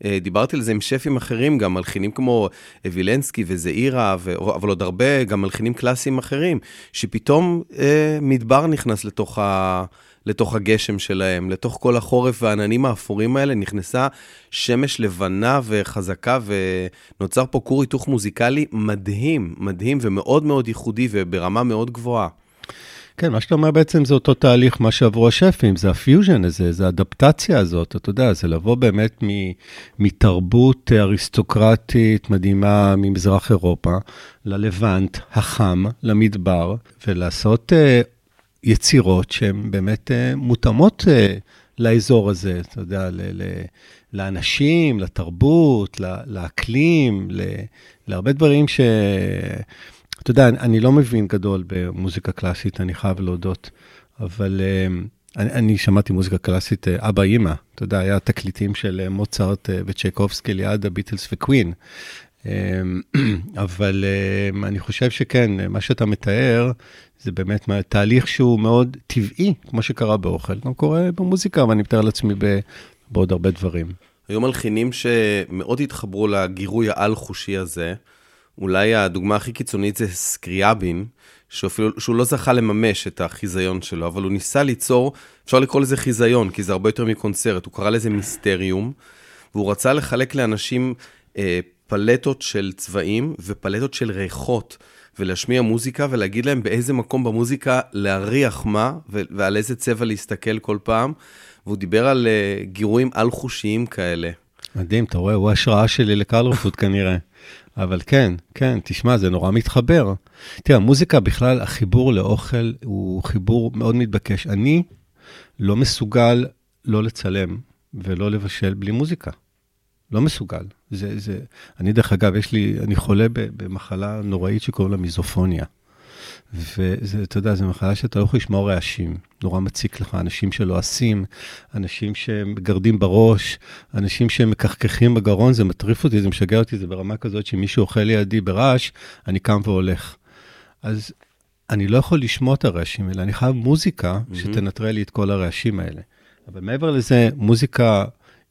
אה, 0.05 0.19
דיברתי 0.21 0.57
על 0.57 0.63
זה 0.63 0.73
עם 0.73 0.81
שפים 0.81 1.17
אחרים, 1.17 1.59
גם 1.59 1.75
מלחינים 1.75 2.11
כמו 2.11 2.49
וילנסקי 2.85 3.45
וזעירה, 3.47 4.17
ו... 4.19 4.35
אבל 4.55 4.69
עוד 4.69 4.83
הרבה, 4.83 5.25
גם 5.25 5.43
מלחינים 5.43 5.75
קלאסיים 5.75 6.19
אחרים, 6.19 6.59
שפתאום 6.93 7.63
אה, 7.79 8.19
מדבר 8.23 8.67
נכנס 8.67 9.05
לתוך 9.05 9.39
ה... 9.39 9.85
לתוך 10.27 10.55
הגשם 10.55 10.99
שלהם, 10.99 11.51
לתוך 11.51 11.79
כל 11.81 11.97
החורף 11.97 12.43
והעננים 12.43 12.85
האפורים 12.85 13.37
האלה, 13.37 13.55
נכנסה 13.55 14.09
שמש 14.51 15.01
לבנה 15.01 15.61
וחזקה, 15.65 16.39
ונוצר 17.21 17.45
פה 17.51 17.61
כור 17.65 17.83
היתוך 17.83 18.09
מוזיקלי 18.09 18.67
מדהים, 18.73 19.55
מדהים 19.59 19.99
ומאוד 20.01 20.45
מאוד 20.45 20.69
ייחודי 20.69 21.09
וברמה 21.11 21.63
מאוד 21.63 21.91
גבוהה. 21.91 22.29
כן, 23.17 23.33
מה 23.33 23.41
שאתה 23.41 23.55
אומר 23.55 23.71
בעצם 23.71 24.05
זה 24.05 24.15
אותו 24.15 24.35
תהליך, 24.35 24.81
מה 24.81 24.91
שעברו 24.91 25.29
השפים, 25.29 25.77
זה 25.77 25.91
הפיוז'ן 25.91 26.45
הזה, 26.45 26.73
זה 26.73 26.87
האדפטציה 26.87 27.59
הזאת, 27.59 27.97
אתה 27.97 28.11
יודע, 28.11 28.33
זה 28.33 28.49
לבוא 28.49 28.75
באמת 28.75 29.25
מתרבות 29.99 30.93
אריסטוקרטית 30.95 32.31
מדהימה 32.31 32.97
ממזרח 32.97 33.51
אירופה, 33.51 33.97
ללבנט 34.45 35.19
החם, 35.33 35.85
למדבר, 36.03 36.75
ולעשות 37.07 37.73
uh, 37.73 38.07
יצירות 38.65 39.31
שהן 39.31 39.71
באמת 39.71 40.11
uh, 40.11 40.37
מותאמות 40.37 41.05
uh, 41.07 41.41
לאזור 41.79 42.31
הזה, 42.31 42.61
אתה 42.61 42.81
יודע, 42.81 43.11
ל- 43.11 43.43
ל- 43.43 43.65
לאנשים, 44.13 45.01
לתרבות, 45.01 46.01
לאקלים, 46.27 47.29
להרבה 48.09 48.33
דברים 48.33 48.69
ש... 48.69 48.81
אתה 50.23 50.31
יודע, 50.31 50.49
אני 50.49 50.81
לא 50.81 50.93
מבין 50.93 51.27
גדול 51.27 51.65
במוזיקה 51.67 52.33
קלאסית, 52.33 52.81
אני 52.81 52.95
חייב 52.95 53.21
להודות, 53.21 53.71
אבל 54.21 54.61
uh, 54.61 55.09
אני, 55.37 55.53
אני 55.53 55.79
שמעתי 55.79 56.13
מוזיקה 56.13 56.39
קלאסית, 56.39 56.89
אבא 56.89 57.23
אימא, 57.23 57.53
אתה 57.75 57.83
יודע, 57.83 57.99
היה 57.99 58.21
תקליטים 58.21 58.75
של 58.75 59.09
מוצרט 59.09 59.71
וצ'ייקובסקי 59.87 60.55
ליד 60.55 60.87
הביטלס 60.87 61.29
וקווין. 61.33 61.73
Um, 62.45 62.49
אבל 63.65 64.05
um, 64.53 64.67
אני 64.67 64.79
חושב 64.79 65.11
שכן, 65.11 65.51
מה 65.69 65.81
שאתה 65.81 66.07
מתאר, 66.07 66.73
זה 67.21 67.33
באמת 67.33 67.69
תהליך 67.89 68.29
שהוא 68.29 68.61
מאוד 68.61 68.97
טבעי, 69.07 69.55
כמו 69.69 69.83
שקרה 69.83 70.17
באוכל, 70.17 70.55
גם 70.65 70.75
קורה 70.75 71.13
במוזיקה, 71.13 71.65
ואני 71.65 71.83
מתאר 71.83 72.01
לעצמי 72.01 72.35
בעוד 73.11 73.33
הרבה 73.33 73.51
דברים. 73.51 73.87
היו 74.29 74.41
מלחינים 74.41 74.91
שמאוד 74.93 75.81
התחברו 75.81 76.27
לגירוי 76.27 76.91
העל-חושי 76.91 77.57
הזה. 77.57 77.95
אולי 78.59 78.95
הדוגמה 78.95 79.37
הכי 79.37 79.53
קיצונית 79.53 79.97
זה 79.97 80.09
סקריאבין, 80.09 81.05
שאפילו, 81.49 82.01
שהוא 82.01 82.17
לא 82.17 82.25
זכה 82.25 82.53
לממש 82.53 83.07
את 83.07 83.21
החיזיון 83.21 83.83
שלו, 83.83 84.07
אבל 84.07 84.23
הוא 84.23 84.33
ניסה 84.33 84.63
ליצור, 84.63 85.13
אפשר 85.45 85.61
לקרוא 85.61 85.83
לזה 85.83 85.97
חיזיון, 85.97 86.51
כי 86.51 86.63
זה 86.63 86.73
הרבה 86.73 86.89
יותר 86.89 87.05
מקונצרט, 87.05 87.67
הוא 87.67 87.75
קרא 87.75 87.91
לזה 87.91 88.11
מיסטריום, 88.11 88.93
והוא 89.55 89.71
רצה 89.71 89.93
לחלק 89.93 90.35
לאנשים 90.35 90.95
אה, 91.39 91.61
פלטות 91.93 92.43
של 92.43 92.73
צבעים 92.77 93.35
ופלטות 93.41 93.95
של 93.95 94.11
ריחות. 94.11 94.77
ולהשמיע 95.19 95.63
מוזיקה 95.63 96.07
ולהגיד 96.11 96.47
להם 96.47 96.63
באיזה 96.63 96.93
מקום 96.93 97.25
במוזיקה 97.25 97.81
להריח 97.93 98.67
מה 98.67 98.93
ועל 99.09 99.57
איזה 99.57 99.77
צבע 99.77 100.05
להסתכל 100.05 100.59
כל 100.59 100.79
פעם. 100.83 101.13
והוא 101.67 101.77
דיבר 101.77 102.07
על 102.07 102.27
uh, 102.27 102.65
גירויים 102.65 103.11
על-חושיים 103.15 103.87
כאלה. 103.87 104.31
מדהים, 104.77 105.05
אתה 105.05 105.19
רואה, 105.19 105.35
הוא 105.35 105.51
השראה 105.51 105.89
שלי 105.89 106.17
לקלרפוד 106.17 106.77
כנראה. 106.77 107.17
אבל 107.77 108.01
כן, 108.07 108.33
כן, 108.55 108.79
תשמע, 108.85 109.17
זה 109.17 109.31
נורא 109.31 109.51
מתחבר. 109.51 110.15
תראה, 110.65 110.79
מוזיקה 110.79 111.21
בכלל, 111.21 111.61
החיבור 111.61 112.13
לאוכל 112.13 112.73
הוא 112.85 113.23
חיבור 113.23 113.71
מאוד 113.75 113.95
מתבקש. 113.95 114.47
אני 114.47 114.83
לא 115.59 115.77
מסוגל 115.77 116.47
לא 116.85 117.03
לצלם 117.03 117.59
ולא 117.95 118.31
לבשל 118.31 118.75
בלי 118.75 118.91
מוזיקה. 118.91 119.31
לא 120.13 120.21
מסוגל. 120.21 120.65
זה, 120.93 121.19
זה, 121.19 121.39
אני 121.81 121.93
דרך 121.93 122.13
אגב, 122.13 122.37
יש 122.37 122.53
לי, 122.53 122.77
אני 122.81 122.97
חולה 122.97 123.27
במחלה 123.33 124.21
נוראית 124.25 124.63
שקוראים 124.63 124.93
לה 124.93 124.99
מיזופוניה. 124.99 125.65
וזה, 126.55 127.23
אתה 127.23 127.39
יודע, 127.39 127.55
זו 127.55 127.65
מחלה 127.65 127.95
שאתה 127.95 128.19
לא 128.19 128.25
יכול 128.25 128.37
לשמוע 128.37 128.75
רעשים, 128.75 129.17
נורא 129.43 129.61
מציק 129.61 130.01
לך, 130.01 130.15
אנשים 130.15 130.53
שלועסים, 130.53 131.25
אנשים 131.75 132.15
שמגרדים 132.15 132.99
בראש, 132.99 133.59
אנשים 133.95 134.29
שמכחכחים 134.29 135.15
בגרון, 135.15 135.53
זה 135.53 135.65
מטריף 135.65 136.05
אותי, 136.05 136.21
זה 136.21 136.29
משגע 136.29 136.59
אותי, 136.59 136.79
זה 136.79 136.87
ברמה 136.87 137.17
כזאת 137.17 137.47
שאם 137.47 137.61
מישהו 137.61 137.81
אוכל 137.81 138.01
לידי 138.01 138.41
ברעש, 138.41 138.91
אני 139.29 139.39
קם 139.39 139.61
והולך. 139.65 140.17
אז 140.83 141.13
אני 141.71 141.89
לא 141.89 141.99
יכול 141.99 142.21
לשמוע 142.21 142.55
את 142.55 142.65
הרעשים 142.65 143.09
האלה, 143.09 143.23
אני 143.23 143.33
חייב 143.33 143.53
מוזיקה 143.53 144.21
mm-hmm. 144.21 144.37
שתנטרל 144.37 144.91
לי 144.91 145.03
את 145.03 145.11
כל 145.11 145.31
הרעשים 145.31 145.81
האלה. 145.81 146.01
אבל 146.49 146.61
מעבר 146.61 146.91
לזה, 146.91 147.29
מוזיקה 147.37 148.05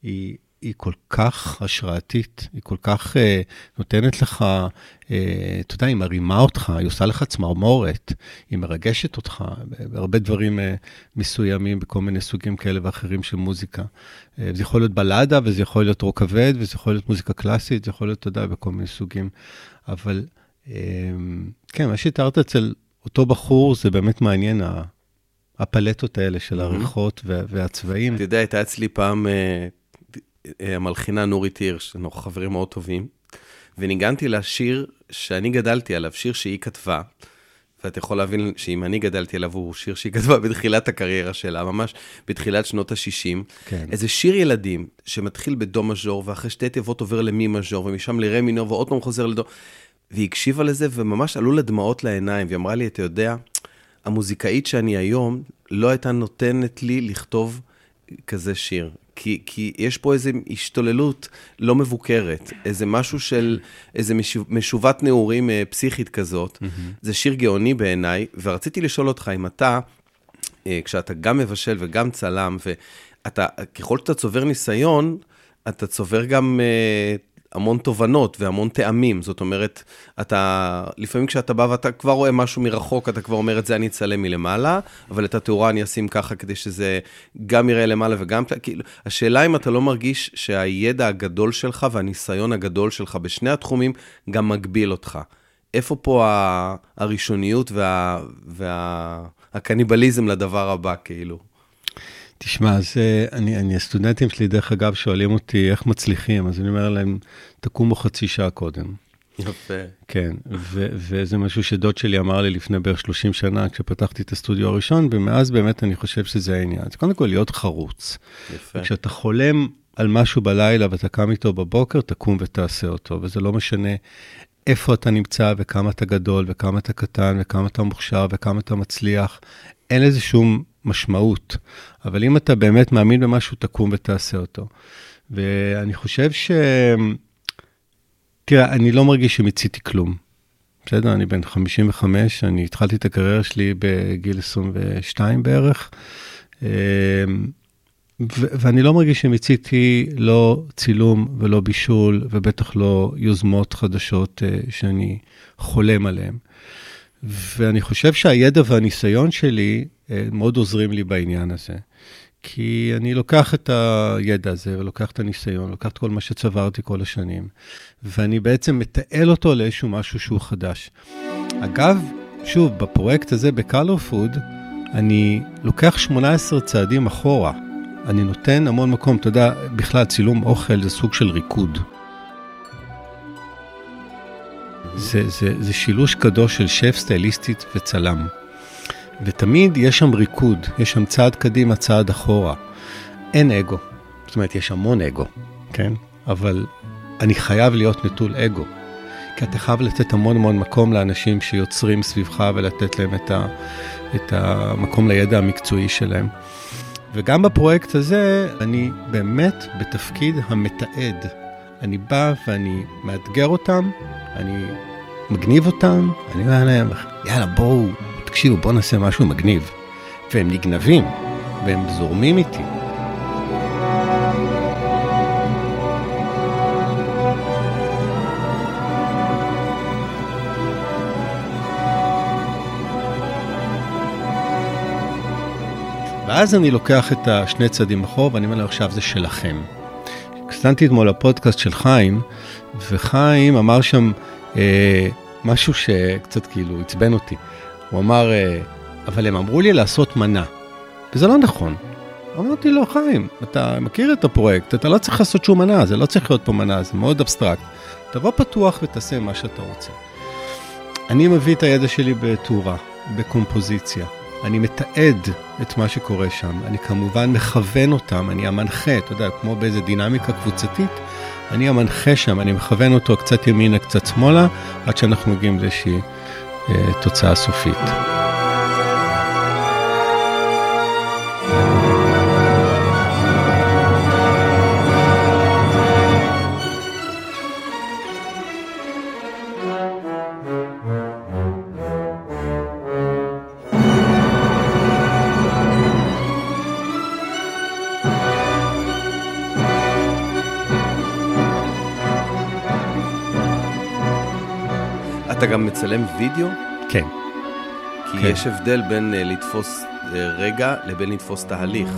היא 0.04 0.38
היא 0.62 0.74
כל 0.78 0.94
כך 1.10 1.62
השראתית, 1.62 2.48
היא 2.54 2.62
כל 2.64 2.76
כך 2.82 3.18
אה, 3.18 3.42
נותנת 3.78 4.22
לך, 4.22 4.46
אה, 5.12 5.58
אתה 5.60 5.76
יודע, 5.76 5.88
היא 5.88 5.96
מרימה 5.96 6.40
אותך, 6.40 6.70
היא 6.70 6.88
עושה 6.88 7.06
לך 7.06 7.24
צמרמורת, 7.24 8.14
היא 8.50 8.60
מרגשת 8.60 9.18
אותך 9.18 9.44
בהרבה 9.80 10.20
דברים 10.20 10.60
אה, 10.60 10.76
מסוימים, 11.16 11.80
בכל 11.80 12.02
מיני 12.02 12.22
סוגים 12.22 12.56
כאלה 12.58 12.80
ואחרים 12.84 13.24
של 13.24 13.38
מוזיקה. 13.38 13.84
אה, 14.40 14.52
זה 14.54 14.62
יכול 14.62 14.82
להיות 14.82 14.92
בלאדה, 14.94 15.40
וזה 15.44 15.62
יכול 15.62 15.84
להיות 15.84 16.02
רוק 16.02 16.20
כבד, 16.20 16.54
וזה 16.58 16.72
יכול 16.76 16.94
להיות 16.94 17.10
מוזיקה 17.10 17.34
קלאסית, 17.34 17.86
זה 17.86 17.90
יכול 17.90 18.08
להיות, 18.08 18.20
אתה 18.20 18.28
יודע, 18.28 18.46
בכל 18.46 18.72
מיני 18.72 18.88
סוגים. 18.88 19.30
אבל 19.88 20.26
אה, 20.68 20.74
כן, 21.68 21.90
מה 21.90 21.98
שתיארת 21.98 22.38
אצל 22.38 22.74
אותו 23.06 23.26
בחור, 23.26 23.76
זה 23.76 23.92
באמת 23.92 24.22
מעניין. 24.22 24.62
הפלטות 25.60 26.18
האלה 26.18 26.40
של 26.40 26.60
הריחות 26.60 27.22
והצבעים. 27.26 28.16
אתה 28.16 28.24
יודע, 28.24 28.38
הייתה 28.38 28.62
אצלי 28.62 28.88
פעם 28.88 29.28
אה, 29.28 29.68
המלחינה 30.60 31.26
נורית 31.26 31.58
הירש, 31.58 31.96
אנחנו 31.96 32.12
חברים 32.12 32.52
מאוד 32.52 32.68
טובים, 32.68 33.08
וניגנתי 33.78 34.28
לה 34.28 34.42
שיר 34.42 34.86
שאני 35.10 35.50
גדלתי 35.50 35.96
עליו, 35.96 36.12
שיר 36.14 36.34
שהיא 36.34 36.60
כתבה, 36.60 37.02
ואתה 37.84 38.00
יכול 38.00 38.18
להבין 38.18 38.54
שאם 38.58 38.84
אני 38.84 39.00
גדלתי 39.00 39.36
עליו, 39.36 39.54
הוא 39.54 39.74
שיר 39.74 39.96
שהיא 39.96 40.14
כתבה 40.14 40.40
בתחילת 40.40 40.88
הקריירה 40.88 41.34
שלה, 41.34 41.64
ממש 41.64 41.94
בתחילת 42.28 42.66
שנות 42.66 42.92
ה-60. 42.92 43.38
כן. 43.66 43.86
איזה 43.92 44.08
שיר 44.08 44.36
ילדים 44.36 44.88
שמתחיל 45.06 45.56
בדו 45.56 45.84
מז'ור, 45.84 46.24
ואחרי 46.26 46.50
שתי 46.50 46.70
תיבות 46.70 47.02
עובר 47.02 47.22
למי 47.22 47.48
מז'ור, 47.48 47.86
ומשם 47.86 48.20
לרה 48.20 48.42
מינור, 48.42 48.72
ועוד 48.72 48.90
פעם 48.90 49.02
חוזר 49.02 49.26
לדו. 49.26 49.44
והיא 50.12 50.26
הקשיבה 50.26 50.64
לזה, 50.64 50.88
וממש 50.92 51.38
עלו 51.38 51.52
לה 51.52 51.62
דמעות 51.62 52.04
לעיניים, 52.04 52.48
והיא 52.48 52.56
אמרה 52.56 52.76
לי, 52.76 52.88
אתה 52.88 53.02
יודע, 53.02 53.36
המוזיקאית 54.06 54.68
שאני 54.68 54.98
היום, 54.98 55.44
לא 55.72 55.90
הייתה 55.90 56.12
נותנת 56.12 56.84
לי 56.84 57.02
לכתוב 57.02 57.62
כזה 58.28 58.56
שיר. 58.56 58.92
כי, 59.22 59.42
כי 59.46 59.74
יש 59.78 59.98
פה 59.98 60.14
איזו 60.14 60.30
השתוללות 60.50 61.30
לא 61.60 61.76
מבוקרת, 61.76 62.54
איזה 62.66 62.86
משהו 62.86 63.20
של, 63.20 63.60
איזה 63.96 64.14
משוב, 64.14 64.46
משובת 64.50 65.04
נעורים 65.04 65.50
אה, 65.50 65.64
פסיכית 65.70 66.10
כזאת. 66.10 66.58
Mm-hmm. 66.62 66.66
זה 67.02 67.14
שיר 67.14 67.34
גאוני 67.34 67.74
בעיניי, 67.74 68.26
ורציתי 68.42 68.82
לשאול 68.82 69.08
אותך 69.08 69.32
אם 69.36 69.46
אתה, 69.46 69.80
אה, 70.68 70.80
כשאתה 70.86 71.14
גם 71.14 71.38
מבשל 71.38 71.78
וגם 71.80 72.12
צלם, 72.12 72.58
ואתה, 72.66 73.48
ככל 73.76 73.98
שאתה 73.98 74.14
צובר 74.14 74.44
ניסיון, 74.44 75.18
אתה 75.68 75.88
צובר 75.88 76.26
גם 76.26 76.60
אה, 76.64 77.16
המון 77.56 77.78
תובנות 77.78 78.38
והמון 78.40 78.70
טעמים. 78.70 79.22
זאת 79.22 79.42
אומרת, 79.42 79.84
אתה, 80.22 80.84
לפעמים 80.98 81.28
כשאתה 81.28 81.54
בא 81.54 81.68
ואתה 81.70 81.92
כבר 81.92 82.12
רואה 82.12 82.32
משהו 82.32 82.62
מרחוק, 82.62 83.10
אתה 83.10 83.22
כבר 83.22 83.36
אומר, 83.36 83.60
את 83.60 83.66
זה 83.66 83.76
אני 83.76 83.88
אצלם 83.88 84.22
מלמעלה, 84.22 84.80
אבל 85.12 85.26
את 85.26 85.36
התאורה 85.36 85.70
אני 85.70 85.84
אשים 85.84 86.08
ככה 86.08 86.36
כדי 86.36 86.56
שזה 86.56 87.00
גם 87.46 87.70
יראה 87.70 87.86
למעלה 87.86 88.16
וגם, 88.20 88.44
כאילו, 88.64 88.84
השאלה 89.06 89.46
אם 89.46 89.56
אתה 89.56 89.72
לא 89.72 89.82
מרגיש 89.82 90.32
שהידע 90.34 91.08
הגדול 91.08 91.52
שלך 91.52 91.88
והניסיון 91.92 92.54
הגדול 92.54 92.92
שלך 92.92 93.16
בשני 93.16 93.50
התחומים 93.50 93.94
גם 94.30 94.50
מגביל 94.50 94.92
אותך. 94.92 95.20
איפה 95.74 95.96
פה 95.96 96.26
הראשוניות 96.98 97.72
וה, 97.72 98.22
וה, 98.46 99.24
הקניבליזם 99.54 100.28
לדבר 100.28 100.70
הבא, 100.70 100.96
כאילו? 101.04 101.51
תשמע, 102.44 102.76
אז 102.76 102.94
אני, 103.32 103.58
אני, 103.58 103.76
הסטודנטים 103.76 104.30
שלי, 104.30 104.48
דרך 104.48 104.72
אגב, 104.72 104.94
שואלים 104.94 105.32
אותי 105.32 105.72
איך 105.72 105.86
מצליחים, 105.86 106.48
אז 106.48 106.60
אני 106.60 106.70
אומר 106.70 106.90
להם, 106.90 107.18
תקומו 107.60 107.96
חצי 107.96 108.28
שעה 108.28 108.50
קודם. 108.50 108.94
יפה. 109.40 109.74
כן, 110.08 110.32
ו- 110.52 110.88
וזה 110.94 111.38
משהו 111.38 111.64
שדוד 111.64 111.98
שלי 111.98 112.20
אמר 112.20 112.42
לי 112.42 112.50
לפני 112.50 112.80
בערך 112.80 113.00
30 113.00 113.34
שנה, 113.34 113.70
כשפתחתי 113.70 114.22
את 114.22 114.32
הסטודיו 114.32 114.68
הראשון, 114.68 115.10
ומאז 115.12 115.52
באמת 115.52 115.84
אני 115.84 115.96
חושב 115.96 116.26
שזה 116.26 116.58
העניין. 116.58 116.82
אז 116.82 116.96
קודם 116.96 117.14
כל, 117.14 117.26
להיות 117.26 117.50
חרוץ. 117.50 118.18
יפה. 118.56 118.82
כשאתה 118.82 119.10
חולם 119.10 119.68
על 119.96 120.08
משהו 120.08 120.42
בלילה 120.42 120.88
ואתה 120.92 121.10
קם 121.10 121.32
איתו 121.32 121.54
בבוקר, 121.54 122.02
תקום 122.02 122.38
ותעשה 122.40 122.88
אותו, 122.88 123.20
וזה 123.22 123.40
לא 123.40 123.54
משנה 123.54 123.96
איפה 124.68 124.94
אתה 124.94 125.12
נמצא 125.12 125.54
וכמה 125.58 125.90
אתה 125.90 126.06
גדול 126.06 126.46
וכמה 126.48 126.80
אתה 126.80 126.94
קטן 126.94 127.38
וכמה 127.42 127.68
אתה 127.68 127.84
מוכשר 127.84 128.28
וכמה 128.32 128.60
אתה 128.60 128.76
מצליח. 128.76 129.40
אין 129.90 130.02
לזה 130.02 130.20
שום 130.20 130.64
משמעות. 130.86 131.58
אבל 132.06 132.24
אם 132.24 132.38
אתה 132.38 132.56
באמת 132.56 132.92
מאמין 132.92 133.20
במשהו, 133.20 133.58
תקום 133.60 133.90
ותעשה 133.94 134.38
אותו. 134.38 134.68
ואני 135.32 135.94
חושב 135.94 136.32
ש... 136.32 136.52
תראה, 138.46 138.74
אני 138.74 138.92
לא 138.92 139.06
מרגיש 139.06 139.36
שמיציתי 139.36 139.80
כלום. 139.84 140.16
בסדר, 140.86 141.14
אני 141.14 141.26
בן 141.26 141.44
55, 141.44 142.44
אני 142.44 142.64
התחלתי 142.64 142.96
את 142.96 143.06
הקריירה 143.06 143.44
שלי 143.44 143.74
בגיל 143.80 144.40
22 144.40 145.44
בערך, 145.44 145.92
אמ, 146.62 146.68
ואני 148.30 148.82
לא 148.82 148.94
מרגיש 148.94 149.22
שמיציתי 149.22 150.06
לא 150.18 150.64
צילום 150.76 151.36
ולא 151.40 151.60
בישול, 151.62 152.28
ובטח 152.30 152.76
לא 152.76 153.14
יוזמות 153.18 153.74
חדשות 153.74 154.44
אה, 154.46 154.60
שאני 154.70 155.20
חולם 155.58 156.06
עליהן. 156.06 156.38
ואני 157.24 157.82
חושב 157.82 158.14
שהידע 158.14 158.62
והניסיון 158.66 159.32
שלי 159.32 159.86
מאוד 160.32 160.58
עוזרים 160.58 160.92
לי 160.92 161.04
בעניין 161.04 161.52
הזה. 161.52 161.74
כי 162.44 162.94
אני 162.98 163.14
לוקח 163.14 163.54
את 163.54 163.70
הידע 163.70 164.52
הזה 164.52 164.80
ולוקח 164.80 165.12
את 165.12 165.20
הניסיון, 165.20 165.72
לוקח 165.72 165.90
את 165.90 165.98
כל 165.98 166.10
מה 166.10 166.22
שצברתי 166.22 166.82
כל 166.84 167.02
השנים, 167.02 167.48
ואני 168.04 168.40
בעצם 168.40 168.80
מתעל 168.80 169.30
אותו 169.30 169.56
לאיזשהו 169.56 169.90
משהו 169.90 170.20
שהוא 170.20 170.40
חדש. 170.40 170.92
אגב, 171.62 171.98
שוב, 172.46 172.78
בפרויקט 172.78 173.32
הזה 173.32 173.52
בקלו 173.52 173.98
פוד, 173.98 174.38
אני 174.94 175.42
לוקח 175.64 175.98
18 175.98 176.62
צעדים 176.62 177.06
אחורה. 177.06 177.54
אני 178.06 178.24
נותן 178.24 178.68
המון 178.68 178.92
מקום, 178.92 179.18
אתה 179.18 179.28
יודע, 179.28 179.54
בכלל 179.76 180.06
צילום 180.06 180.44
אוכל 180.44 180.84
זה 180.84 180.90
סוג 180.90 181.14
של 181.14 181.30
ריקוד. 181.30 181.78
זה, 184.96 185.30
זה, 185.30 185.54
זה 185.60 185.74
שילוש 185.74 186.16
קדוש 186.16 186.58
של 186.58 186.68
שף, 186.68 186.96
סטייליסטית 186.98 187.66
וצלם. 187.76 188.41
ותמיד 189.26 189.78
יש 189.78 189.98
שם 189.98 190.14
ריקוד, 190.14 190.68
יש 190.80 190.92
שם 190.92 191.06
צעד 191.06 191.36
קדימה, 191.36 191.76
צעד 191.76 192.10
אחורה. 192.10 192.54
אין 193.34 193.52
אגו. 193.52 193.78
זאת 194.28 194.36
אומרת, 194.36 194.56
יש 194.56 194.72
המון 194.72 195.02
אגו, 195.02 195.26
כן? 195.74 195.94
אבל 196.28 196.66
אני 197.20 197.36
חייב 197.36 197.74
להיות 197.74 198.06
נטול 198.06 198.36
אגו. 198.36 198.66
כי 199.38 199.46
אתה 199.46 199.58
חייב 199.58 199.82
לתת 199.82 200.14
המון 200.14 200.36
המון 200.36 200.60
מקום 200.60 200.94
לאנשים 200.94 201.42
שיוצרים 201.42 202.04
סביבך 202.04 202.44
ולתת 202.56 203.00
להם 203.00 203.16
את, 203.16 203.32
ה, 203.32 203.48
את 204.16 204.34
המקום 204.34 205.08
לידע 205.08 205.38
המקצועי 205.38 205.90
שלהם. 205.90 206.28
וגם 207.14 207.42
בפרויקט 207.42 207.96
הזה, 207.96 208.50
אני 208.62 208.90
באמת 209.12 209.66
בתפקיד 209.80 210.36
המתעד. 210.48 211.26
אני 211.82 211.98
בא 211.98 212.34
ואני 212.48 212.84
מאתגר 213.04 213.48
אותם, 213.48 213.90
אני 214.36 214.66
מגניב 215.30 215.66
אותם, 215.66 216.12
אני 216.36 216.44
אומר 216.44 216.64
להם, 216.66 216.90
יאללה, 217.26 217.46
בואו, 217.46 217.88
תקשיבו, 218.32 218.58
בואו 218.58 218.74
נעשה 218.74 219.00
משהו 219.00 219.26
מגניב. 219.26 219.72
והם 220.34 220.48
נגנבים, 220.48 221.04
והם 221.66 221.90
זורמים 221.90 222.38
איתי. 222.38 222.64
ואז 236.28 236.56
אני 236.56 236.72
לוקח 236.72 237.12
את 237.12 237.28
השני 237.28 237.70
צעדים 237.70 238.04
אחור 238.04 238.30
ואני 238.34 238.46
אומר 238.46 238.58
לו, 238.58 238.66
עכשיו 238.66 238.92
זה 238.92 239.02
שלכם. 239.02 239.62
הקסנתי 240.46 240.86
אתמול 240.86 241.10
לפודקאסט 241.10 241.60
של 241.60 241.72
חיים, 241.72 242.22
וחיים 242.92 243.56
אמר 243.56 243.82
שם 243.82 244.12
אה, 244.56 245.08
משהו 245.46 245.74
שקצת 245.74 246.48
כאילו 246.48 246.82
עצבן 246.82 247.14
אותי. 247.14 247.36
הוא 247.92 248.00
אמר, 248.00 248.32
אה, 248.32 248.62
אבל 249.08 249.28
הם 249.28 249.36
אמרו 249.36 249.62
לי 249.62 249.74
לעשות 249.74 250.16
מנה, 250.16 250.44
וזה 251.14 251.28
לא 251.28 251.38
נכון. 251.38 251.76
אמרתי 252.40 252.72
לו, 252.72 252.86
חיים, 252.86 253.28
אתה 253.44 253.80
מכיר 253.80 254.14
את 254.14 254.24
הפרויקט, 254.24 254.76
אתה 254.76 254.90
לא 254.90 254.98
צריך 254.98 255.20
לעשות 255.20 255.46
שום 255.46 255.60
מנה, 255.60 255.86
זה 255.86 255.98
לא 255.98 256.06
צריך 256.06 256.32
להיות 256.32 256.42
פה 256.46 256.52
מנה, 256.52 256.84
זה 256.84 256.92
מאוד 256.94 257.22
אבסטרקט. 257.22 257.62
תבוא 258.12 258.32
פתוח 258.36 258.80
ותעשה 258.84 259.20
מה 259.20 259.34
שאתה 259.34 259.62
רוצה. 259.62 259.92
אני 261.10 261.28
מביא 261.28 261.56
את 261.56 261.64
הידע 261.64 261.88
שלי 261.88 262.14
בתאורה, 262.14 262.76
בקומפוזיציה. 263.16 264.06
אני 264.44 264.60
מתעד 264.60 265.30
את 265.62 265.78
מה 265.78 265.88
שקורה 265.88 266.30
שם, 266.30 266.60
אני 266.66 266.78
כמובן 266.78 267.30
מכוון 267.30 267.92
אותם, 267.92 268.30
אני 268.30 268.48
המנחה, 268.48 268.98
אתה 268.98 269.14
יודע, 269.14 269.30
כמו 269.42 269.56
באיזה 269.56 269.82
דינמיקה 269.82 270.34
קבוצתית, 270.34 270.92
אני 271.52 271.70
המנחה 271.70 272.16
שם, 272.16 272.42
אני 272.42 272.52
מכוון 272.52 272.94
אותו 272.94 273.18
קצת 273.18 273.48
ימינה, 273.48 273.80
קצת 273.80 274.06
שמאלה, 274.06 274.48
עד 274.86 274.98
שאנחנו 274.98 275.34
מגיעים 275.34 275.60
לאיזושהי 275.60 276.00
תוצאה 277.02 277.36
סופית. 277.36 278.21
מצלם 305.82 306.06
וידאו? 306.20 306.48
כן. 306.90 307.06
כי 308.12 308.18
כן. 308.18 308.28
יש 308.28 308.48
הבדל 308.48 308.82
בין 308.90 309.14
אה, 309.14 309.24
לתפוס 309.24 309.84
אה, 310.14 310.28
רגע 310.38 310.76
לבין 310.88 311.10
לתפוס 311.10 311.46
תהליך. 311.46 311.90